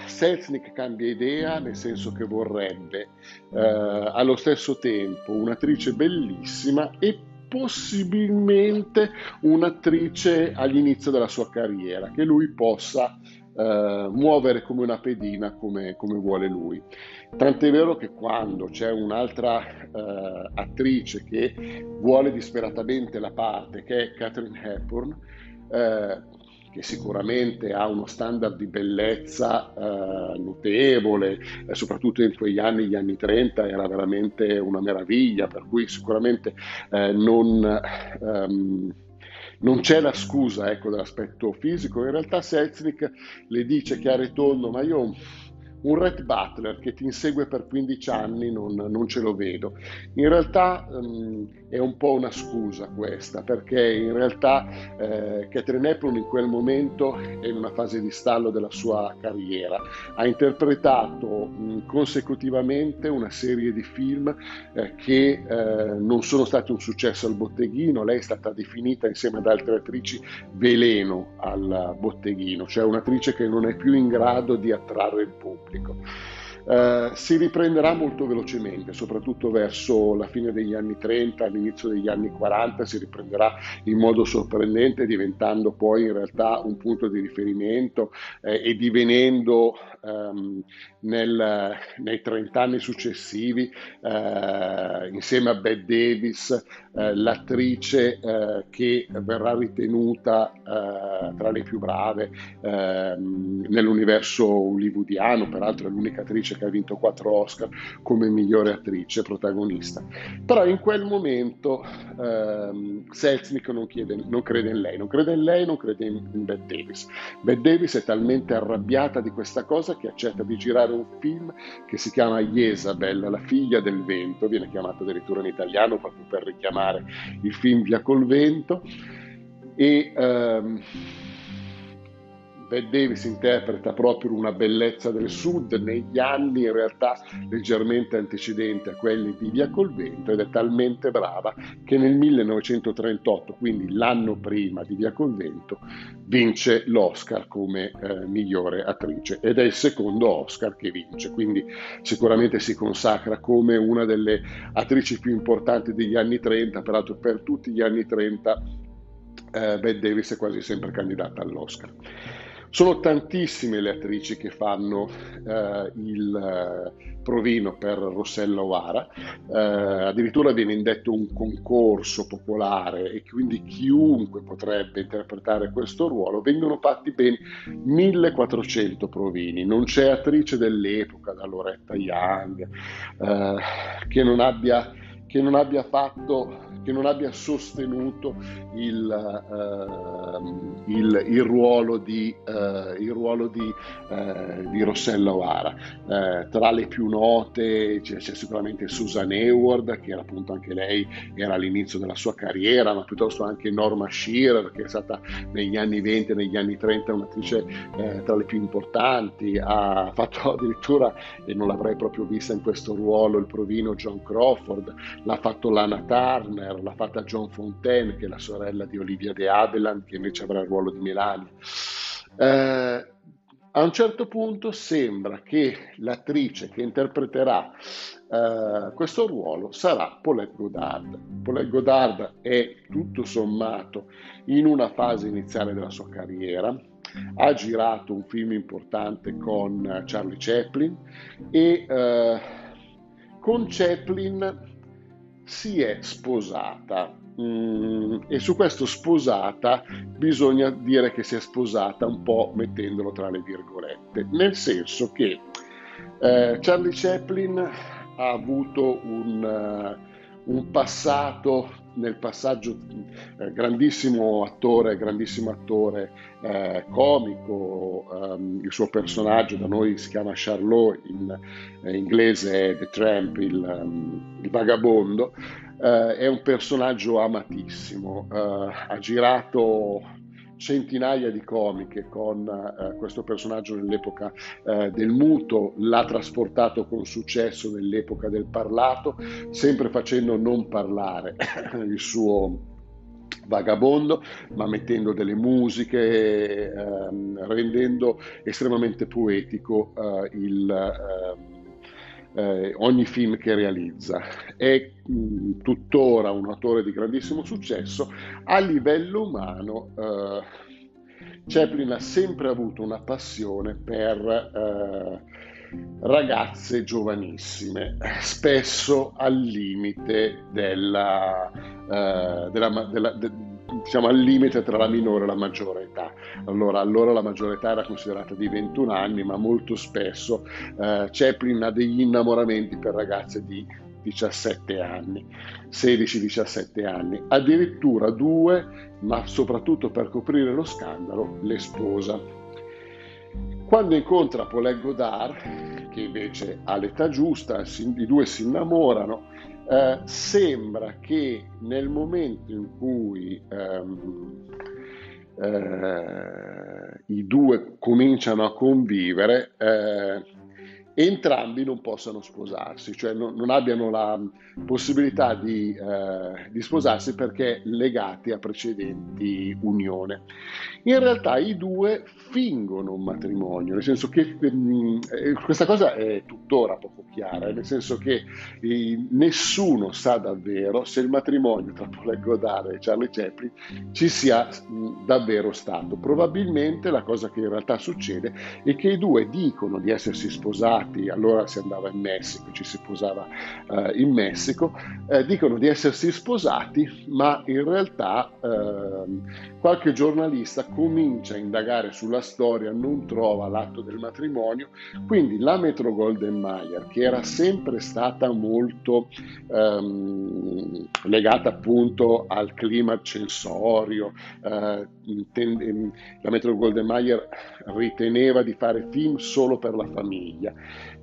Selznick 0.05 0.73
cambia 0.73 1.09
idea 1.09 1.59
nel 1.59 1.75
senso 1.75 2.11
che 2.11 2.23
vorrebbe 2.23 3.09
eh, 3.51 3.59
allo 3.59 4.35
stesso 4.35 4.77
tempo 4.77 5.31
un'attrice 5.31 5.93
bellissima 5.93 6.91
e 6.99 7.19
possibilmente 7.53 9.11
un'attrice 9.41 10.53
all'inizio 10.55 11.11
della 11.11 11.27
sua 11.27 11.51
carriera, 11.51 12.09
che 12.09 12.23
lui 12.23 12.51
possa 12.51 13.19
eh, 13.55 14.07
muovere 14.11 14.63
come 14.63 14.81
una 14.81 14.99
pedina 14.99 15.53
come, 15.53 15.95
come, 15.95 16.17
vuole 16.17 16.47
lui. 16.47 16.81
Tant'è 17.37 17.69
vero 17.69 17.95
che 17.95 18.11
quando 18.11 18.69
c'è 18.69 18.89
un'altra 18.91 19.61
eh, 19.61 20.51
attrice 20.55 21.23
che 21.25 21.85
vuole 21.99 22.31
disperatamente 22.31 23.19
la 23.19 23.31
parte, 23.31 23.83
che 23.83 24.01
è 24.01 24.13
Catherine 24.13 24.59
Hepburn, 24.59 25.15
eh, 25.71 26.21
che 26.73 26.81
sicuramente 26.81 27.71
ha 27.71 27.87
uno 27.87 28.07
standard 28.07 28.57
di 28.57 28.65
bellezza 28.65 29.73
eh, 29.73 30.39
notevole, 30.39 31.39
eh, 31.67 31.75
soprattutto 31.75 32.23
in 32.23 32.35
quegli 32.35 32.59
anni, 32.59 32.87
gli 32.87 32.95
anni 32.95 33.15
30, 33.15 33.67
era 33.67 33.87
veramente 33.87 34.57
una 34.57 34.81
meraviglia, 34.81 35.47
per 35.47 35.65
cui 35.69 35.87
sicuramente 35.87 36.53
eh, 36.89 37.11
non... 37.11 37.81
Ehm, 38.21 38.93
non 39.59 39.79
c'è 39.79 40.01
la 40.01 40.13
scusa 40.13 40.69
ecco, 40.69 40.89
dell'aspetto 40.89 41.53
fisico, 41.53 42.03
in 42.03 42.11
realtà 42.11 42.41
Selznick 42.41 43.09
le 43.47 43.65
dice 43.65 43.97
chiaro 43.97 44.23
e 44.23 44.33
tondo, 44.33 44.69
ma 44.69 44.81
io 44.81 45.13
un 45.83 45.97
Red 45.97 46.23
Butler 46.23 46.79
che 46.79 46.93
ti 46.93 47.03
insegue 47.03 47.45
per 47.47 47.67
15 47.67 48.09
anni 48.09 48.51
non, 48.51 48.73
non 48.75 49.07
ce 49.07 49.19
lo 49.19 49.35
vedo. 49.35 49.73
In 50.15 50.29
realtà 50.29 50.87
um, 50.89 51.47
è 51.69 51.79
un 51.79 51.97
po' 51.97 52.13
una 52.13 52.31
scusa 52.31 52.87
questa, 52.87 53.41
perché 53.41 53.93
in 53.93 54.13
realtà 54.13 54.67
eh, 54.97 55.47
Catherine 55.49 55.89
Hepburn 55.89 56.15
in 56.15 56.25
quel 56.25 56.45
momento 56.45 57.17
è 57.17 57.47
in 57.47 57.55
una 57.55 57.71
fase 57.71 57.99
di 57.99 58.11
stallo 58.11 58.51
della 58.51 58.69
sua 58.69 59.15
carriera. 59.19 59.77
Ha 60.15 60.25
interpretato 60.25 61.45
mh, 61.45 61.85
consecutivamente 61.87 63.07
una 63.07 63.29
serie 63.29 63.73
di 63.73 63.81
film 63.81 64.33
eh, 64.73 64.93
che 64.95 65.43
eh, 65.45 65.93
non 65.97 66.21
sono 66.21 66.45
stati 66.45 66.71
un 66.71 66.79
successo 66.79 67.27
al 67.27 67.35
botteghino, 67.35 68.03
lei 68.03 68.19
è 68.19 68.21
stata 68.21 68.51
definita 68.51 69.07
insieme 69.07 69.39
ad 69.39 69.47
altre 69.47 69.77
attrici 69.77 70.21
veleno 70.51 71.33
al 71.37 71.95
botteghino, 71.99 72.67
cioè 72.67 72.83
un'attrice 72.83 73.33
che 73.33 73.47
non 73.47 73.65
è 73.65 73.75
più 73.75 73.93
in 73.93 74.07
grado 74.07 74.55
di 74.55 74.71
attrarre 74.71 75.23
il 75.23 75.29
pubblico. 75.29 75.72
Eh, 76.65 77.11
si 77.15 77.35
riprenderà 77.35 77.93
molto 77.93 78.25
velocemente, 78.25 78.93
soprattutto 78.93 79.51
verso 79.51 80.15
la 80.15 80.27
fine 80.27 80.53
degli 80.53 80.73
anni 80.73 80.97
30, 80.97 81.45
all'inizio 81.45 81.89
degli 81.89 82.07
anni 82.07 82.29
40, 82.31 82.85
si 82.85 82.97
riprenderà 82.99 83.55
in 83.85 83.97
modo 83.97 84.23
sorprendente, 84.23 85.05
diventando 85.05 85.73
poi 85.73 86.03
in 86.03 86.13
realtà 86.13 86.59
un 86.59 86.77
punto 86.77 87.09
di 87.09 87.19
riferimento 87.19 88.11
eh, 88.41 88.61
e 88.63 88.75
divenendo 88.75 89.73
ehm, 90.01 90.63
nel, 91.01 91.77
nei 91.97 92.21
30 92.21 92.61
anni 92.61 92.79
successivi, 92.79 93.69
eh, 94.01 95.09
insieme 95.11 95.49
a 95.49 95.55
Bette 95.55 95.85
Davis, 95.85 96.63
eh, 96.95 97.15
l'attrice 97.15 98.19
eh, 98.19 98.65
che 98.69 99.07
verrà 99.09 99.55
ritenuta 99.55 100.51
tra 100.63 101.51
le 101.51 101.63
più 101.63 101.77
brave 101.77 102.31
ehm, 102.61 103.65
nell'universo 103.67 104.47
hollywoodiano, 104.47 105.49
peraltro 105.49 105.87
è 105.87 105.89
l'unica 105.89 106.21
attrice 106.21 106.57
che 106.57 106.65
ha 106.65 106.69
vinto 106.69 106.95
quattro 106.95 107.33
Oscar 107.33 107.67
come 108.01 108.29
migliore 108.29 108.71
attrice 108.71 109.23
protagonista. 109.23 110.03
Però 110.45 110.65
in 110.65 110.79
quel 110.79 111.05
momento 111.05 111.83
ehm, 112.19 113.09
Selznick 113.11 113.69
non, 113.69 113.87
non, 114.29 114.41
crede 114.41 114.69
in 114.69 114.81
lei, 114.81 114.97
non 114.97 115.07
crede 115.07 115.33
in 115.33 115.43
lei, 115.43 115.65
non 115.65 115.77
crede 115.77 116.05
in, 116.05 116.29
in 116.33 116.45
Bette 116.45 116.75
Davis. 116.75 117.07
Bette 117.41 117.61
Davis 117.61 117.95
è 117.95 118.03
talmente 118.03 118.53
arrabbiata 118.53 119.19
di 119.19 119.29
questa 119.31 119.65
cosa 119.65 119.97
che 119.97 120.07
accetta 120.07 120.43
di 120.43 120.57
girare 120.57 120.93
un 120.93 121.05
film 121.19 121.53
che 121.87 121.97
si 121.97 122.11
chiama 122.11 122.39
Jezabel, 122.41 123.19
la 123.19 123.39
figlia 123.39 123.79
del 123.79 124.03
vento, 124.03 124.47
viene 124.47 124.69
chiamato 124.69 125.03
addirittura 125.03 125.41
in 125.41 125.47
italiano 125.47 125.97
proprio 125.97 126.25
per 126.29 126.43
richiamare 126.43 126.82
il 127.41 127.53
film 127.53 127.83
Via 127.83 128.01
col 128.01 128.25
vento. 128.25 128.81
E 129.75 130.13
ehm, 130.15 130.81
Bette 132.73 132.89
Davis 132.89 133.23
interpreta 133.25 133.93
proprio 133.93 134.33
una 134.33 134.51
bellezza 134.51 135.11
del 135.11 135.29
sud 135.29 135.73
negli 135.73 136.17
anni 136.17 136.63
in 136.63 136.73
realtà 136.73 137.19
leggermente 137.47 138.17
antecedenti 138.17 138.89
a 138.89 138.95
quelli 138.95 139.35
di 139.37 139.51
Via 139.51 139.69
col 139.69 139.93
vento 139.93 140.31
ed 140.31 140.39
è 140.39 140.49
talmente 140.49 141.11
brava 141.11 141.53
che 141.85 141.99
nel 141.99 142.15
1938, 142.15 143.57
quindi 143.59 143.93
l'anno 143.93 144.39
prima 144.39 144.83
di 144.83 144.95
Via 144.95 145.11
col 145.11 145.35
vento, 145.35 145.81
vince 146.25 146.81
l'Oscar 146.87 147.47
come 147.47 147.91
eh, 147.91 148.25
migliore 148.25 148.83
attrice 148.83 149.37
ed 149.39 149.59
è 149.59 149.63
il 149.63 149.73
secondo 149.73 150.27
Oscar 150.27 150.75
che 150.75 150.89
vince, 150.89 151.29
quindi 151.29 151.63
sicuramente 152.01 152.57
si 152.57 152.73
consacra 152.73 153.37
come 153.37 153.77
una 153.77 154.03
delle 154.03 154.41
attrici 154.73 155.19
più 155.19 155.31
importanti 155.31 155.93
degli 155.93 156.15
anni 156.15 156.39
30, 156.39 156.81
peraltro 156.81 157.17
per 157.17 157.41
tutti 157.41 157.69
gli 157.69 157.81
anni 157.81 158.03
30 158.07 158.63
eh, 159.53 159.77
Bette 159.77 159.99
Davis 159.99 160.33
è 160.33 160.37
quasi 160.37 160.61
sempre 160.61 160.89
candidata 160.89 161.43
all'Oscar. 161.43 161.93
Sono 162.75 162.99
tantissime 162.99 163.79
le 163.81 163.91
attrici 163.91 164.35
che 164.35 164.49
fanno 164.49 165.07
eh, 165.07 165.91
il 165.93 166.35
eh, 166.35 167.19
provino 167.21 167.77
per 167.77 167.99
Rossella 167.99 168.63
O'Hara, 168.63 169.07
eh, 169.47 170.07
addirittura 170.07 170.53
viene 170.53 170.73
indetto 170.73 171.13
un 171.13 171.31
concorso 171.31 172.25
popolare 172.25 173.11
e 173.11 173.21
quindi 173.29 173.61
chiunque 173.61 174.41
potrebbe 174.41 175.01
interpretare 175.01 175.71
questo 175.71 176.07
ruolo, 176.07 176.41
vengono 176.41 176.79
fatti 176.81 177.11
ben 177.11 177.37
1400 177.83 179.07
provini, 179.07 179.63
non 179.65 179.83
c'è 179.83 180.09
attrice 180.09 180.57
dell'epoca, 180.57 181.33
da 181.33 181.45
Loretta 181.45 181.93
Young, 181.93 182.67
eh, 183.21 183.55
che 184.07 184.23
non 184.23 184.39
abbia 184.39 184.91
che 185.33 185.41
non 185.41 185.55
abbia 185.55 185.81
fatto 185.81 186.73
che 186.83 186.91
non 186.91 187.05
abbia 187.05 187.31
sostenuto 187.31 188.35
il, 188.75 189.07
uh, 189.49 190.91
il, 190.91 191.25
il 191.27 191.41
ruolo 191.41 191.97
di, 191.97 192.35
uh, 192.45 193.01
il 193.01 193.11
ruolo 193.11 193.47
di, 193.47 193.73
uh, 194.09 194.69
di 194.69 194.83
Rossella 194.83 195.33
O'Hara. 195.33 195.75
tra 196.49 196.71
le 196.71 196.87
più 196.87 197.07
note 197.07 198.01
c'è, 198.01 198.17
c'è, 198.17 198.35
sicuramente 198.35 198.87
Susan 198.87 199.31
Hayward, 199.31 199.99
che 200.01 200.11
era 200.11 200.21
appunto 200.21 200.53
anche 200.53 200.73
lei, 200.73 201.07
era 201.35 201.53
all'inizio 201.53 201.99
della 201.99 202.15
sua 202.15 202.35
carriera, 202.35 202.93
ma 202.93 203.03
piuttosto 203.03 203.43
anche 203.43 203.71
Norma 203.71 204.09
Shearer, 204.09 204.71
che 204.71 204.83
è 204.83 204.87
stata 204.89 205.19
negli 205.51 205.77
anni 205.77 206.01
20 206.01 206.33
e 206.33 206.35
negli 206.35 206.57
anni 206.57 206.77
30 206.77 207.13
un'attrice 207.13 207.65
tra 208.25 208.35
le 208.35 208.43
più 208.43 208.57
importanti, 208.57 209.57
ha 209.57 210.11
fatto 210.13 210.51
addirittura, 210.53 211.13
e 211.45 211.53
non 211.53 211.67
l'avrei 211.67 211.95
proprio 211.95 212.25
vista 212.25 212.53
in 212.53 212.61
questo 212.61 212.93
ruolo, 212.93 213.37
il 213.37 213.45
provino 213.45 213.95
John 213.95 214.21
Crawford, 214.21 214.93
l'ha 215.23 215.37
fatto 215.37 215.69
Lana 215.69 216.03
Turner, 216.03 216.81
l'ha 216.81 216.95
fatta 216.95 217.23
John 217.23 217.49
Fontaine, 217.49 218.15
che 218.17 218.25
è 218.25 218.29
la 218.29 218.39
sorella 218.39 218.85
di 218.85 218.97
Olivia 218.97 219.33
de 219.33 219.47
Havilland, 219.47 220.03
che 220.05 220.15
invece 220.15 220.43
avrà 220.43 220.61
il 220.61 220.67
ruolo 220.67 220.91
di 220.91 220.99
Melania. 220.99 221.49
Eh, 222.37 223.07
a 223.75 223.81
un 223.81 223.91
certo 223.91 224.27
punto 224.27 224.71
sembra 224.71 225.41
che 225.41 225.93
l'attrice 225.95 226.69
che 226.69 226.83
interpreterà 226.83 227.71
eh, 228.29 228.93
questo 228.93 229.25
ruolo 229.25 229.71
sarà 229.71 230.19
Paulette 230.21 230.53
Goddard. 230.55 231.17
Paulette 231.41 231.69
Goddard 231.69 232.33
è 232.41 232.75
tutto 232.91 233.25
sommato 233.25 234.11
in 234.45 234.67
una 234.67 234.89
fase 234.89 235.27
iniziale 235.27 235.73
della 235.73 235.89
sua 235.89 236.07
carriera, 236.07 236.79
ha 237.35 237.53
girato 237.53 238.13
un 238.13 238.23
film 238.25 238.51
importante 238.51 239.37
con 239.37 240.03
Charlie 240.05 240.37
Chaplin 240.37 240.95
e 241.49 241.85
eh, 241.87 242.41
con 243.39 243.65
Chaplin 243.69 244.72
si 245.53 245.81
è 245.81 245.97
sposata. 246.01 247.21
Mm, 247.39 248.23
e 248.27 248.39
su 248.39 248.55
questo 248.55 248.85
sposata 248.85 249.83
bisogna 250.17 250.69
dire 250.69 251.11
che 251.11 251.23
si 251.23 251.35
è 251.35 251.39
sposata 251.39 252.05
un 252.05 252.21
po' 252.21 252.51
mettendolo 252.55 253.11
tra 253.11 253.29
le 253.29 253.41
virgolette, 253.41 254.27
nel 254.31 254.55
senso 254.55 255.11
che 255.11 255.39
eh, 256.19 256.57
Charlie 256.59 256.91
Chaplin 256.93 257.57
ha 257.57 258.29
avuto 258.29 258.99
un, 259.03 259.97
uh, 260.45 260.51
un 260.51 260.69
passato 260.69 261.71
nel 261.95 262.15
passaggio 262.15 262.77
eh, 263.37 263.51
grandissimo 263.51 264.43
attore, 264.43 264.97
grandissimo 264.97 265.51
attore 265.51 266.11
eh, 266.41 266.85
comico, 266.89 268.05
um, 268.09 268.61
il 268.63 268.71
suo 268.71 268.89
personaggio 268.89 269.55
da 269.57 269.67
noi 269.67 269.97
si 269.97 270.09
chiama 270.09 270.31
Charlot, 270.33 270.99
in 271.05 271.39
eh, 271.83 271.95
inglese 271.95 272.69
è 272.69 272.77
The 272.77 272.89
Tramp, 272.89 273.37
il, 273.37 273.55
um, 273.55 274.39
il 274.41 274.49
vagabondo, 274.49 275.33
eh, 275.81 276.17
è 276.17 276.27
un 276.27 276.41
personaggio 276.41 277.19
amatissimo, 277.19 278.27
eh, 278.31 278.73
ha 278.87 278.97
girato 278.99 280.21
centinaia 280.63 281.29
di 281.29 281.43
comiche 281.43 282.07
con 282.07 282.47
eh, 282.47 282.95
questo 282.95 283.21
personaggio 283.21 283.75
nell'epoca 283.75 284.31
eh, 284.65 284.91
del 284.91 285.09
muto, 285.09 285.73
l'ha 285.77 286.05
trasportato 286.05 286.87
con 286.87 287.05
successo 287.05 287.69
nell'epoca 287.69 288.29
del 288.29 288.45
parlato, 288.45 289.17
sempre 289.49 289.89
facendo 289.89 290.37
non 290.37 290.69
parlare 290.69 291.35
il 291.85 291.99
suo 291.99 292.71
vagabondo, 293.45 294.23
ma 294.55 294.65
mettendo 294.65 295.11
delle 295.11 295.35
musiche, 295.35 296.71
ehm, 296.71 297.45
rendendo 297.45 298.17
estremamente 298.43 299.05
poetico 299.05 299.93
eh, 299.97 300.29
il, 300.37 300.69
ehm, 300.69 301.52
eh, 302.35 302.73
ogni 302.77 303.05
film 303.05 303.37
che 303.37 303.55
realizza. 303.55 304.21
È 304.57 304.91
mh, 305.05 305.13
mm, 305.13 305.59
tuttora 305.61 306.31
un 306.31 306.47
autore 306.47 306.83
di 306.83 306.91
grandissimo 306.91 307.43
successo. 307.43 308.11
A 308.45 308.59
livello 308.59 309.27
umano, 309.27 309.89
eh, 309.97 310.61
Chaplin 311.47 311.91
ha 311.91 311.99
sempre 311.99 312.49
avuto 312.49 312.83
una 312.83 312.99
passione 312.99 313.75
per 313.75 314.17
eh, 314.17 315.21
ragazze 316.01 316.83
giovanissime, 316.83 317.97
spesso 318.21 319.13
al 319.17 319.35
limite 319.39 320.45
della, 320.51 321.51
eh, 321.51 322.49
della, 322.51 322.89
della 322.91 323.11
de, 323.11 323.31
diciamo 323.83 324.07
al 324.07 324.17
limite 324.17 324.63
tra 324.63 324.77
la 324.77 324.87
minore 324.87 325.23
e 325.23 325.27
la 325.27 325.35
maggiore 325.35 325.83
età. 325.83 326.13
Allora, 326.45 326.79
allora 326.79 327.11
la 327.11 327.21
maggiore 327.21 327.55
età 327.55 327.71
era 327.71 327.83
considerata 327.83 328.33
di 328.35 328.47
21 328.47 328.91
anni, 328.91 329.23
ma 329.23 329.37
molto 329.37 329.75
spesso 329.75 330.45
eh, 330.79 331.07
Chaplin 331.11 331.63
ha 331.63 331.71
degli 331.71 332.01
innamoramenti 332.01 332.77
per 332.77 332.93
ragazze 332.93 333.45
di 333.45 333.65
17 334.03 334.79
anni, 334.79 335.25
16-17 335.69 336.85
anni, 336.85 337.23
addirittura 337.29 338.09
due, 338.11 338.97
ma 338.99 339.25
soprattutto 339.25 339.89
per 339.89 340.09
coprire 340.09 340.53
lo 340.53 340.65
scandalo, 340.65 341.39
le 341.41 341.57
sposa. 341.57 342.19
Quando 343.65 343.95
incontra 343.95 344.45
Paulette 344.45 344.81
Godard, 344.81 345.89
che 345.89 346.01
invece 346.01 346.59
ha 346.65 346.77
l'età 346.77 347.09
giusta, 347.09 347.63
i 347.63 348.05
due 348.05 348.25
si 348.25 348.43
innamorano, 348.43 349.31
eh, 349.69 349.99
sembra 350.05 350.97
che 350.99 351.45
nel 351.59 351.89
momento 351.89 352.51
in 352.51 352.77
cui 352.77 353.41
ehm, 353.49 354.45
eh, 355.41 357.03
i 357.07 357.25
due 357.25 357.75
cominciano 357.79 358.45
a 358.45 358.53
convivere, 358.53 359.53
eh, 359.57 360.23
entrambi 360.93 361.63
non 361.63 361.81
possano 361.81 362.21
sposarsi, 362.21 362.93
cioè 362.93 363.13
non, 363.13 363.35
non 363.35 363.49
abbiano 363.49 363.89
la 363.89 364.19
possibilità 364.65 365.33
di, 365.35 365.73
eh, 365.73 366.49
di, 366.51 366.61
sposarsi 366.61 367.15
perché 367.15 367.61
legati 367.65 368.31
a 368.31 368.37
precedenti 368.37 369.55
unione. 369.61 370.23
In 370.83 370.99
realtà 370.99 371.37
i 371.37 371.57
due 371.57 372.03
fingono 372.05 372.93
un 372.93 373.03
matrimonio, 373.03 373.73
nel 373.73 373.83
senso 373.83 374.09
che 374.09 374.37
mm, 374.45 374.99
eh, 375.11 375.33
questa 375.33 375.65
cosa 375.65 375.93
è 375.95 376.23
tuttora 376.25 376.75
poco 376.75 377.05
chiara, 377.11 377.51
nel 377.51 377.65
senso 377.65 377.97
che 377.97 378.23
eh, 378.61 379.07
nessuno 379.11 379.91
sa 379.91 380.17
davvero 380.17 380.83
se 380.83 380.99
il 380.99 381.09
matrimonio 381.09 381.73
tra 381.73 381.87
Paul 381.87 382.19
Godard 382.19 382.71
e 382.71 382.77
Charlie 382.79 383.09
Chaplin 383.09 383.51
ci 383.91 384.09
sia 384.09 384.47
mh, 384.47 385.05
davvero 385.05 385.51
stato. 385.53 385.95
Probabilmente 385.95 386.91
la 386.91 387.03
cosa 387.03 387.29
che 387.29 387.39
in 387.39 387.49
realtà 387.49 387.77
succede 387.77 388.33
è 388.63 388.75
che 388.75 388.89
i 388.89 388.97
due 388.97 389.29
dicono 389.29 389.79
di 389.79 389.91
essersi 389.91 390.29
sposati, 390.29 390.82
allora 391.09 391.47
si 391.47 391.59
andava 391.59 391.89
in 391.89 391.99
Messico, 391.99 392.51
ci 392.51 392.63
si 392.63 392.77
sposava 392.77 393.27
eh, 393.69 393.99
in 394.01 394.11
Messico, 394.11 394.73
eh, 395.07 395.25
dicono 395.25 395.57
di 395.57 395.67
essersi 395.67 396.11
sposati, 396.11 397.05
ma 397.07 397.41
in 397.45 397.63
realtà 397.63 398.31
ehm, 398.41 399.21
qualche 399.59 399.93
giornalista 399.93 400.65
comincia 400.65 401.35
a 401.35 401.37
indagare 401.37 401.91
sulla 401.91 402.21
storia, 402.21 402.71
non 402.71 403.05
trova 403.05 403.47
l'atto 403.47 403.81
del 403.81 403.97
matrimonio, 403.97 404.69
quindi 405.07 405.37
la 405.39 405.57
Metro 405.57 405.93
Golden 405.93 406.39
Mayer, 406.39 406.87
che 406.87 407.01
era 407.01 407.23
sempre 407.23 407.79
stata 407.79 408.31
molto 408.31 409.07
ehm, 409.47 410.87
legata 411.03 411.49
appunto 411.49 412.25
al 412.27 412.53
clima 412.53 412.99
censorio, 413.01 414.13
eh, 414.43 414.87
ten- 415.31 415.91
la 416.21 416.29
Metro 416.29 416.55
Golden 416.55 416.85
Mayer 416.85 417.27
riteneva 417.65 418.41
di 418.43 418.53
fare 418.53 418.87
film 418.89 419.17
solo 419.17 419.57
per 419.57 419.73
la 419.75 419.87
famiglia. 419.87 420.53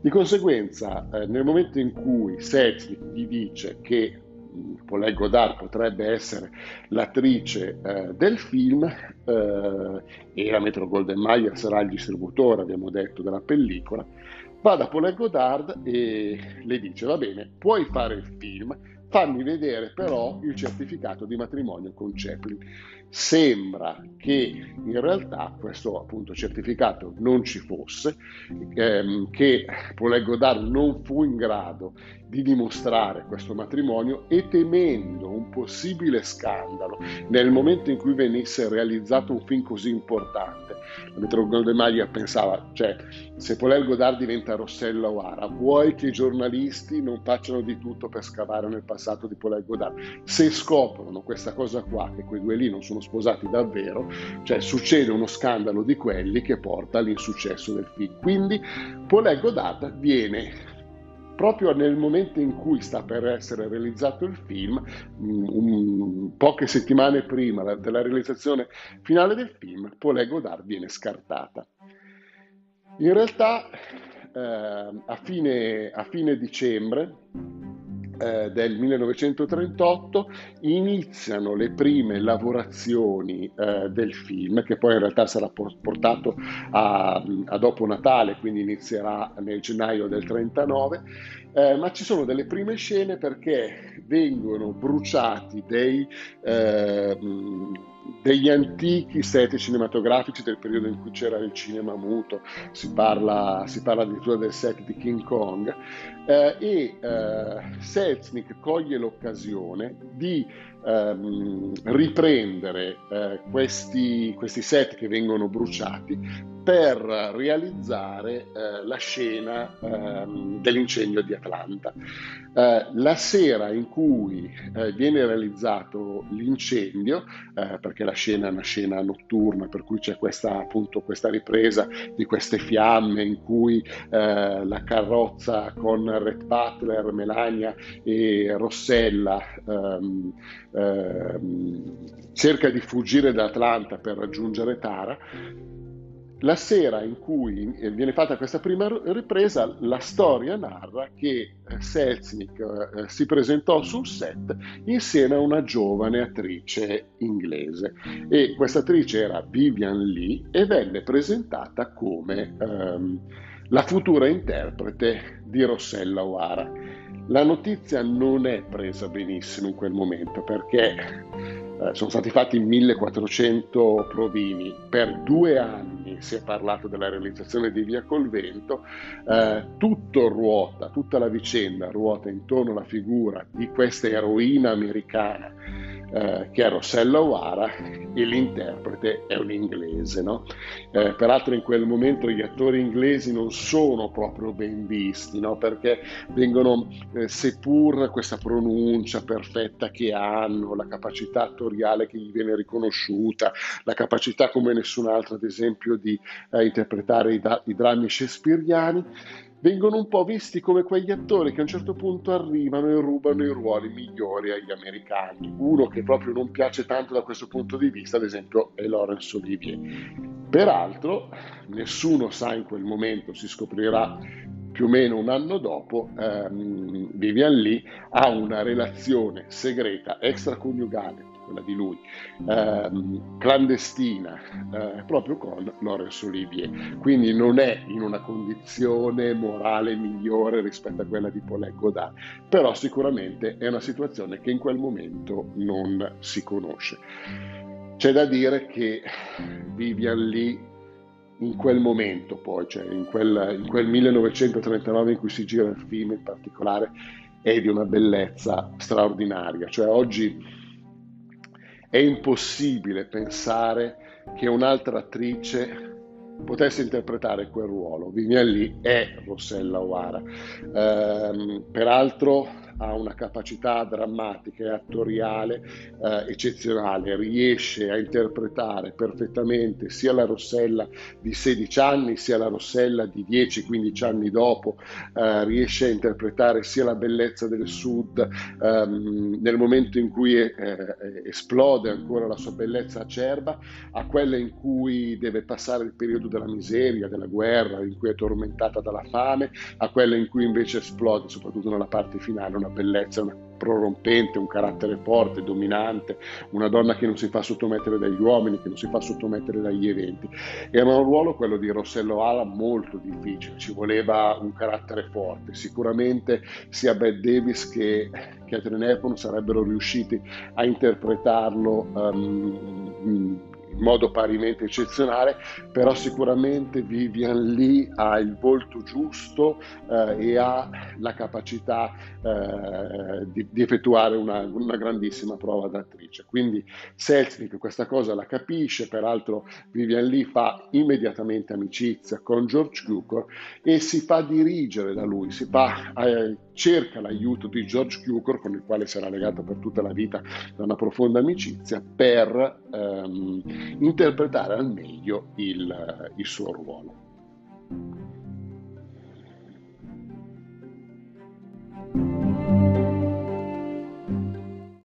Di 0.00 0.08
conseguenza, 0.08 1.08
eh, 1.12 1.26
nel 1.26 1.44
momento 1.44 1.78
in 1.78 1.92
cui 1.92 2.40
Selznick 2.40 3.12
gli 3.12 3.26
dice 3.26 3.78
che 3.82 4.18
Paulette 4.84 5.14
Godard 5.14 5.58
potrebbe 5.58 6.06
essere 6.06 6.50
l'attrice 6.88 7.78
eh, 7.82 8.14
del 8.14 8.38
film 8.38 8.84
eh, 8.84 10.02
e 10.34 10.50
la 10.50 10.58
Metro 10.58 10.88
Golden 10.88 11.20
Mayer 11.20 11.56
sarà 11.56 11.80
il 11.80 11.90
distributore, 11.90 12.62
abbiamo 12.62 12.90
detto, 12.90 13.22
della 13.22 13.40
pellicola, 13.40 14.04
va 14.62 14.76
da 14.76 14.88
Paulette 14.88 15.16
Godard 15.16 15.80
e 15.84 16.38
le 16.64 16.80
dice 16.80 17.06
va 17.06 17.16
bene, 17.16 17.50
puoi 17.58 17.84
fare 17.84 18.14
il 18.14 18.24
film, 18.38 18.76
fammi 19.08 19.42
vedere 19.42 19.92
però 19.94 20.38
il 20.42 20.54
certificato 20.54 21.24
di 21.24 21.36
matrimonio 21.36 21.92
con 21.92 22.12
Chaplin. 22.14 22.58
Sembra 23.10 24.00
che 24.16 24.72
in 24.84 25.00
realtà 25.00 25.52
questo 25.58 26.00
appunto 26.00 26.32
certificato 26.32 27.12
non 27.18 27.42
ci 27.42 27.58
fosse, 27.58 28.16
ehm, 28.74 29.30
che 29.30 29.66
Paulette 29.96 30.24
Godard 30.24 30.68
non 30.68 31.02
fu 31.02 31.24
in 31.24 31.34
grado 31.34 31.94
di 32.30 32.42
dimostrare 32.42 33.24
questo 33.26 33.54
matrimonio 33.54 34.28
e 34.28 34.46
temendo 34.46 35.28
un 35.28 35.50
possibile 35.50 36.22
scandalo 36.22 36.98
nel 37.28 37.50
momento 37.50 37.90
in 37.90 37.96
cui 37.96 38.14
venisse 38.14 38.68
realizzato 38.68 39.32
un 39.32 39.44
film 39.44 39.62
così 39.62 39.90
importante. 39.90 40.76
Metro 41.16 41.46
Goldemaglia 41.46 42.06
pensava, 42.06 42.70
cioè, 42.72 42.96
se 43.36 43.56
Paul 43.56 43.84
Godard 43.84 44.18
diventa 44.18 44.54
Rossella 44.54 45.08
O'Hara, 45.08 45.46
vuoi 45.46 45.94
che 45.96 46.08
i 46.08 46.12
giornalisti 46.12 47.02
non 47.02 47.20
facciano 47.24 47.60
di 47.62 47.78
tutto 47.78 48.08
per 48.08 48.22
scavare 48.22 48.68
nel 48.68 48.82
passato 48.82 49.26
di 49.26 49.34
Paul 49.34 49.64
Godard? 49.66 50.22
Se 50.24 50.50
scoprono 50.50 51.22
questa 51.22 51.52
cosa 51.52 51.82
qua, 51.82 52.12
che 52.14 52.24
quei 52.24 52.40
due 52.40 52.54
lì 52.54 52.70
non 52.70 52.82
sono 52.82 52.99
sposati 53.00 53.48
davvero, 53.48 54.10
cioè 54.42 54.60
succede 54.60 55.10
uno 55.10 55.26
scandalo 55.26 55.82
di 55.82 55.96
quelli 55.96 56.42
che 56.42 56.58
porta 56.58 56.98
all'insuccesso 56.98 57.74
del 57.74 57.90
film. 57.96 58.18
Quindi 58.20 58.60
Paul 59.06 59.38
Godard 59.40 59.98
viene 59.98 60.70
proprio 61.40 61.72
nel 61.72 61.96
momento 61.96 62.38
in 62.38 62.54
cui 62.54 62.82
sta 62.82 63.02
per 63.02 63.26
essere 63.26 63.66
realizzato 63.66 64.26
il 64.26 64.36
film, 64.44 64.82
un, 65.16 66.36
poche 66.36 66.66
settimane 66.66 67.22
prima 67.22 67.74
della 67.76 68.02
realizzazione 68.02 68.68
finale 69.00 69.34
del 69.34 69.48
film, 69.58 69.94
Paul 69.96 70.26
Godard 70.26 70.66
viene 70.66 70.88
scartata. 70.88 71.66
In 72.98 73.14
realtà 73.14 73.70
eh, 74.34 75.02
a, 75.06 75.16
fine, 75.22 75.90
a 75.90 76.04
fine 76.04 76.36
dicembre 76.36 77.14
eh, 78.20 78.50
del 78.50 78.78
1938 78.78 80.30
iniziano 80.62 81.54
le 81.54 81.70
prime 81.70 82.20
lavorazioni 82.20 83.50
eh, 83.56 83.88
del 83.88 84.14
film 84.14 84.62
che 84.62 84.76
poi 84.76 84.94
in 84.94 84.98
realtà 85.00 85.26
sarà 85.26 85.48
portato 85.48 86.36
a, 86.70 87.22
a, 87.46 87.58
dopo 87.58 87.86
Natale 87.86 88.36
quindi 88.38 88.60
inizierà 88.60 89.32
nel 89.38 89.60
gennaio 89.60 90.06
del 90.06 90.24
39 90.24 91.02
eh, 91.52 91.76
ma 91.76 91.90
ci 91.90 92.04
sono 92.04 92.24
delle 92.24 92.44
prime 92.46 92.76
scene 92.76 93.16
perché 93.16 94.02
vengono 94.06 94.72
bruciati 94.72 95.64
dei 95.66 96.06
eh, 96.44 97.18
degli 98.22 98.48
antichi 98.48 99.22
set 99.22 99.56
cinematografici 99.56 100.42
del 100.42 100.58
periodo 100.58 100.88
in 100.88 101.00
cui 101.00 101.10
c'era 101.10 101.38
il 101.38 101.52
cinema 101.52 101.94
muto, 101.94 102.40
si 102.72 102.92
parla, 102.92 103.64
si 103.66 103.82
parla 103.82 104.02
addirittura 104.02 104.36
del 104.36 104.52
set 104.52 104.82
di 104.84 104.96
King 104.96 105.22
Kong, 105.24 105.74
eh, 106.26 106.56
e 106.58 106.96
eh, 107.00 107.80
Selznick 107.80 108.60
coglie 108.60 108.98
l'occasione 108.98 109.96
di 110.12 110.46
ehm, 110.84 111.72
riprendere 111.84 112.96
eh, 113.10 113.40
questi, 113.50 114.34
questi, 114.36 114.62
set 114.62 114.96
che 114.96 115.08
vengono 115.08 115.48
bruciati 115.48 116.18
per 116.62 116.98
realizzare 116.98 118.46
eh, 118.54 118.84
la 118.84 118.96
scena 118.96 119.76
ehm, 119.80 120.60
dell'incendio 120.60 121.22
di 121.22 121.34
Atlanta. 121.34 121.92
Eh, 122.52 122.86
la 122.92 123.14
sera 123.14 123.72
in 123.72 123.88
cui 123.88 124.50
eh, 124.74 124.92
viene 124.92 125.24
realizzato 125.24 126.24
l'incendio, 126.30 127.24
eh, 127.54 127.78
perché 128.00 128.04
la 128.04 128.12
scena 128.12 128.48
è 128.48 128.50
una 128.50 128.62
scena 128.62 129.02
notturna, 129.02 129.68
per 129.68 129.84
cui 129.84 129.98
c'è 129.98 130.16
questa, 130.16 130.58
appunto, 130.58 131.02
questa 131.02 131.28
ripresa 131.28 131.86
di 132.16 132.24
queste 132.24 132.58
fiamme 132.58 133.22
in 133.22 133.42
cui 133.42 133.82
eh, 134.10 134.64
la 134.64 134.82
carrozza 134.84 135.72
con 135.76 136.10
Red 136.18 136.44
Butler, 136.44 137.12
Melania 137.12 137.74
e 138.02 138.54
Rossella 138.56 139.42
ehm, 139.66 140.32
ehm, 140.72 142.32
cerca 142.32 142.70
di 142.70 142.80
fuggire 142.80 143.32
da 143.32 143.44
Atlanta 143.44 143.98
per 143.98 144.16
raggiungere 144.16 144.78
Tara, 144.78 145.16
la 146.40 146.56
sera 146.56 147.02
in 147.02 147.18
cui 147.18 147.74
viene 147.92 148.12
fatta 148.12 148.36
questa 148.36 148.60
prima 148.60 148.88
ripresa, 149.04 149.74
la 149.80 149.98
storia 149.98 150.56
narra 150.56 151.08
che 151.14 151.56
eh, 151.66 151.80
Selznick 151.80 152.58
eh, 152.58 153.08
si 153.08 153.26
presentò 153.26 153.82
sul 153.82 154.06
set 154.06 154.56
insieme 154.84 155.34
a 155.34 155.40
una 155.40 155.62
giovane 155.62 156.20
attrice 156.20 157.10
inglese 157.18 157.94
e 158.28 158.54
questa 158.56 158.80
attrice 158.80 159.24
era 159.24 159.44
Vivian 159.46 160.02
Lee 160.02 160.44
e 160.50 160.64
venne 160.66 161.02
presentata 161.02 161.92
come 161.92 162.56
ehm, 162.58 163.20
la 163.68 163.82
futura 163.82 164.26
interprete 164.26 165.42
di 165.44 165.62
Rossella 165.62 166.24
O'Hara. 166.24 166.70
La 167.28 167.44
notizia 167.44 168.02
non 168.02 168.46
è 168.46 168.62
presa 168.62 169.08
benissimo 169.08 169.68
in 169.68 169.74
quel 169.74 169.92
momento 169.92 170.42
perché 170.42 171.59
eh, 171.80 171.94
sono 171.94 172.10
stati 172.10 172.28
fatti 172.28 172.58
1400 172.58 174.06
provini, 174.10 174.74
per 174.88 175.20
due 175.20 175.58
anni 175.58 176.20
si 176.20 176.34
è 176.34 176.42
parlato 176.42 176.88
della 176.88 177.08
realizzazione 177.08 177.72
di 177.72 177.82
Via 177.82 178.02
col 178.02 178.28
Vento, 178.28 178.84
eh, 179.26 179.64
tutto 179.78 180.28
ruota, 180.28 180.90
tutta 180.90 181.18
la 181.18 181.28
vicenda 181.28 181.90
ruota 181.90 182.28
intorno 182.28 182.72
alla 182.72 182.84
figura 182.84 183.44
di 183.50 183.68
questa 183.68 184.08
eroina 184.08 184.70
americana 184.70 185.52
eh, 186.12 186.48
che 186.52 186.64
è 186.64 186.68
Rossella 186.68 187.20
O'Hara 187.20 187.74
e 187.76 188.24
l'interprete 188.24 189.26
è 189.26 189.36
un 189.36 189.50
inglese. 189.50 190.22
No? 190.22 190.44
Eh, 190.92 191.14
peraltro 191.14 191.54
in 191.54 191.62
quel 191.62 191.86
momento 191.86 192.28
gli 192.30 192.40
attori 192.40 192.80
inglesi 192.80 193.32
non 193.32 193.50
sono 193.52 194.10
proprio 194.10 194.52
ben 194.52 194.86
visti 194.86 195.40
no? 195.40 195.56
perché 195.56 196.00
vengono, 196.28 196.88
eh, 197.14 197.28
seppur 197.28 198.10
questa 198.10 198.36
pronuncia 198.36 199.22
perfetta 199.22 199.90
che 199.90 200.12
hanno, 200.12 200.74
la 200.74 200.86
capacità 200.86 201.42
attoriale 201.42 202.06
che 202.06 202.18
gli 202.18 202.32
viene 202.32 202.56
riconosciuta, 202.56 203.52
la 203.84 203.94
capacità 203.94 204.50
come 204.50 204.72
nessun'altra 204.72 205.36
ad 205.36 205.44
esempio 205.44 205.96
di 205.96 206.18
eh, 206.50 206.64
interpretare 206.64 207.34
i, 207.34 207.40
da- 207.40 207.62
i 207.66 207.74
drammi 207.74 208.08
shakespeariani, 208.08 209.04
vengono 209.60 209.96
un 209.96 210.08
po' 210.08 210.24
visti 210.24 210.60
come 210.60 210.82
quegli 210.82 211.10
attori 211.10 211.52
che 211.52 211.60
a 211.60 211.62
un 211.62 211.68
certo 211.68 211.94
punto 211.94 212.32
arrivano 212.32 212.88
e 212.88 213.00
rubano 213.00 213.44
i 213.44 213.52
ruoli 213.52 213.88
migliori 213.88 214.50
agli 214.50 214.70
americani. 214.70 215.52
Uno 215.56 215.86
che 215.86 216.02
proprio 216.02 216.32
non 216.32 216.50
piace 216.50 216.86
tanto 216.86 217.14
da 217.14 217.22
questo 217.22 217.46
punto 217.46 217.76
di 217.76 217.90
vista, 217.90 218.16
ad 218.16 218.24
esempio, 218.24 218.72
è 218.74 218.86
Laurence 218.86 219.36
Olivier. 219.36 219.78
Peraltro, 220.48 221.28
nessuno 221.68 222.30
sa 222.30 222.54
in 222.54 222.64
quel 222.64 222.82
momento, 222.82 223.32
si 223.34 223.46
scoprirà 223.46 224.18
più 224.72 224.86
o 224.86 224.88
meno 224.88 225.18
un 225.18 225.28
anno 225.28 225.58
dopo, 225.58 226.10
ehm, 226.18 227.10
Vivian 227.12 227.54
Lee 227.54 227.82
ha 228.10 228.28
una 228.28 228.62
relazione 228.62 229.44
segreta 229.48 230.20
extraconiugale 230.20 231.29
quella 231.50 231.60
di 231.60 231.74
lui, 231.74 231.98
ehm, 232.48 233.38
clandestina 233.38 234.38
eh, 234.72 235.02
proprio 235.04 235.36
con 235.36 235.70
Laurence 235.80 236.24
Olivier, 236.24 236.98
quindi 237.00 237.34
non 237.34 237.58
è 237.58 237.82
in 237.88 238.00
una 238.00 238.20
condizione 238.20 239.34
morale 239.34 239.96
migliore 239.96 240.60
rispetto 240.62 241.02
a 241.02 241.06
quella 241.06 241.28
di 241.28 241.40
Paulette 241.40 241.76
Godard, 241.76 242.14
però 242.48 242.72
sicuramente 242.74 243.56
è 243.58 243.66
una 243.66 243.80
situazione 243.80 244.40
che 244.40 244.50
in 244.50 244.58
quel 244.58 244.76
momento 244.76 245.50
non 245.54 246.16
si 246.20 246.42
conosce. 246.44 246.98
C'è 247.96 248.12
da 248.12 248.24
dire 248.24 248.66
che 248.66 249.02
Vivian 249.74 250.28
Lee 250.28 250.68
in 251.40 251.56
quel 251.56 251.80
momento 251.80 252.36
poi, 252.36 252.66
cioè 252.68 252.84
in 252.84 253.06
quel, 253.06 253.56
in 253.58 253.66
quel 253.66 253.86
1939 253.86 255.12
in 255.12 255.18
cui 255.18 255.28
si 255.28 255.44
gira 255.44 255.68
il 255.68 255.84
film 255.88 256.12
in 256.12 256.22
particolare, 256.22 256.90
è 257.42 257.60
di 257.60 257.68
una 257.68 257.84
bellezza 257.84 258.70
straordinaria. 258.76 259.68
Cioè 259.68 259.86
oggi 259.86 260.58
è 261.90 261.98
impossibile 261.98 263.04
pensare 263.04 264.22
che 264.36 264.48
un'altra 264.48 264.98
attrice 264.98 265.88
potesse 266.44 266.82
interpretare 266.82 267.50
quel 267.50 267.66
ruolo. 267.66 268.10
Vivian 268.10 268.46
Lee 268.46 268.78
è 268.80 269.16
Rossella 269.26 269.80
O'Hara. 269.80 270.22
Ehm, 270.74 271.64
peraltro 271.70 272.48
ha 272.80 272.94
una 272.94 273.14
capacità 273.14 273.84
drammatica 273.84 274.64
e 274.64 274.70
attoriale 274.70 275.62
eh, 276.02 276.24
eccezionale, 276.28 277.16
riesce 277.16 277.90
a 277.90 277.98
interpretare 277.98 278.92
perfettamente 278.92 279.90
sia 279.90 280.12
la 280.12 280.24
Rossella 280.24 280.88
di 281.20 281.32
16 281.32 281.80
anni 281.80 282.16
sia 282.16 282.38
la 282.38 282.48
Rossella 282.48 283.06
di 283.06 283.24
10-15 283.28 284.04
anni 284.04 284.30
dopo, 284.30 284.76
eh, 285.14 285.44
riesce 285.44 285.86
a 285.86 285.90
interpretare 285.90 286.62
sia 286.62 286.84
la 286.84 286.94
bellezza 286.94 287.48
del 287.48 287.68
sud 287.68 288.26
ehm, 288.62 289.38
nel 289.40 289.56
momento 289.56 289.98
in 289.98 290.08
cui 290.10 290.34
eh, 290.36 290.52
esplode 291.26 291.90
ancora 291.90 292.26
la 292.26 292.36
sua 292.36 292.52
bellezza 292.52 293.00
acerba, 293.00 293.58
a 293.92 294.06
quella 294.06 294.36
in 294.36 294.50
cui 294.54 295.18
deve 295.18 295.42
passare 295.42 295.84
il 295.84 295.92
periodo 295.92 296.28
della 296.28 296.46
miseria, 296.46 297.08
della 297.08 297.26
guerra, 297.26 297.82
in 297.82 297.98
cui 297.98 298.10
è 298.10 298.14
tormentata 298.14 298.80
dalla 298.80 299.04
fame, 299.10 299.50
a 299.76 299.90
quella 299.90 300.16
in 300.16 300.28
cui 300.28 300.44
invece 300.44 300.78
esplode, 300.78 301.28
soprattutto 301.28 301.68
nella 301.68 301.86
parte 301.86 302.18
finale, 302.18 302.56
una 302.56 302.69
bellezza, 302.72 303.24
prorompente, 303.60 304.38
un 304.38 304.46
carattere 304.46 304.98
forte, 305.02 305.42
dominante, 305.42 306.16
una 306.52 306.68
donna 306.68 306.96
che 306.96 307.04
non 307.04 307.18
si 307.18 307.28
fa 307.28 307.42
sottomettere 307.42 307.98
dagli 307.98 308.18
uomini, 308.18 308.58
che 308.62 308.68
non 308.68 308.78
si 308.78 308.88
fa 308.90 309.00
sottomettere 309.00 309.60
dagli 309.60 309.86
eventi. 309.86 310.26
Era 310.70 310.96
un 310.96 311.04
ruolo, 311.04 311.34
quello 311.34 311.58
di 311.58 311.68
Rossello 311.68 312.24
Ala, 312.24 312.44
molto 312.44 312.96
difficile, 312.96 313.58
ci 313.58 313.74
voleva 313.74 314.38
un 314.40 314.54
carattere 314.54 315.08
forte. 315.10 315.52
Sicuramente 315.52 316.40
sia 316.70 316.94
Bette 316.94 317.20
Davis 317.20 317.68
che 317.68 318.10
Catherine 318.46 318.92
Hepburn 318.92 319.16
sarebbero 319.16 319.62
riusciti 319.62 320.18
a 320.54 320.64
interpretarlo 320.64 321.86
um, 321.92 323.40
in 323.72 323.82
modo 323.82 324.10
parimenti 324.10 324.64
eccezionale, 324.64 325.36
però 325.72 325.94
sicuramente 325.94 326.82
Vivian 326.82 327.54
Lee 327.54 327.90
ha 327.94 328.18
il 328.18 328.36
volto 328.36 328.82
giusto 328.82 329.60
eh, 329.88 330.16
e 330.18 330.36
ha 330.36 330.68
la 330.98 331.14
capacità 331.14 331.92
eh, 332.22 333.26
di, 333.32 333.46
di, 333.50 333.62
effettuare 333.62 334.16
una, 334.16 334.40
una, 334.40 334.76
grandissima 334.76 335.36
prova 335.36 335.68
d'attrice. 335.68 336.24
Quindi 336.26 336.64
Selznick 336.94 337.58
questa 337.58 337.86
cosa 337.86 338.14
la 338.14 338.26
capisce, 338.26 338.88
peraltro 338.88 339.46
Vivian 339.70 340.04
Lee 340.04 340.24
fa 340.24 340.68
immediatamente 340.70 341.52
amicizia 341.52 342.20
con 342.22 342.46
George 342.46 342.84
Cukor 342.84 343.26
e 343.62 343.80
si 343.80 344.00
fa 344.00 344.22
dirigere 344.22 344.94
da 344.94 345.04
lui, 345.04 345.30
si 345.30 345.46
fa, 345.46 345.92
eh, 345.94 346.36
cerca 346.60 347.00
l'aiuto 347.00 347.46
di 347.46 347.64
George 347.64 348.02
Cukor, 348.04 348.38
con 348.38 348.52
il 348.52 348.62
quale 348.66 348.86
sarà 348.86 349.08
legato 349.08 349.42
per 349.42 349.56
tutta 349.56 349.80
la 349.80 349.94
vita 349.94 350.20
da 350.54 350.64
una 350.64 350.74
profonda 350.74 351.18
amicizia, 351.18 351.82
per 351.82 352.60
ehm, 352.70 353.42
interpretare 353.78 354.54
al 354.56 354.70
meglio 354.70 355.32
il, 355.36 356.12
il 356.16 356.26
suo 356.26 356.52
ruolo. 356.52 356.98
thank 361.92 362.24
you 362.24 362.29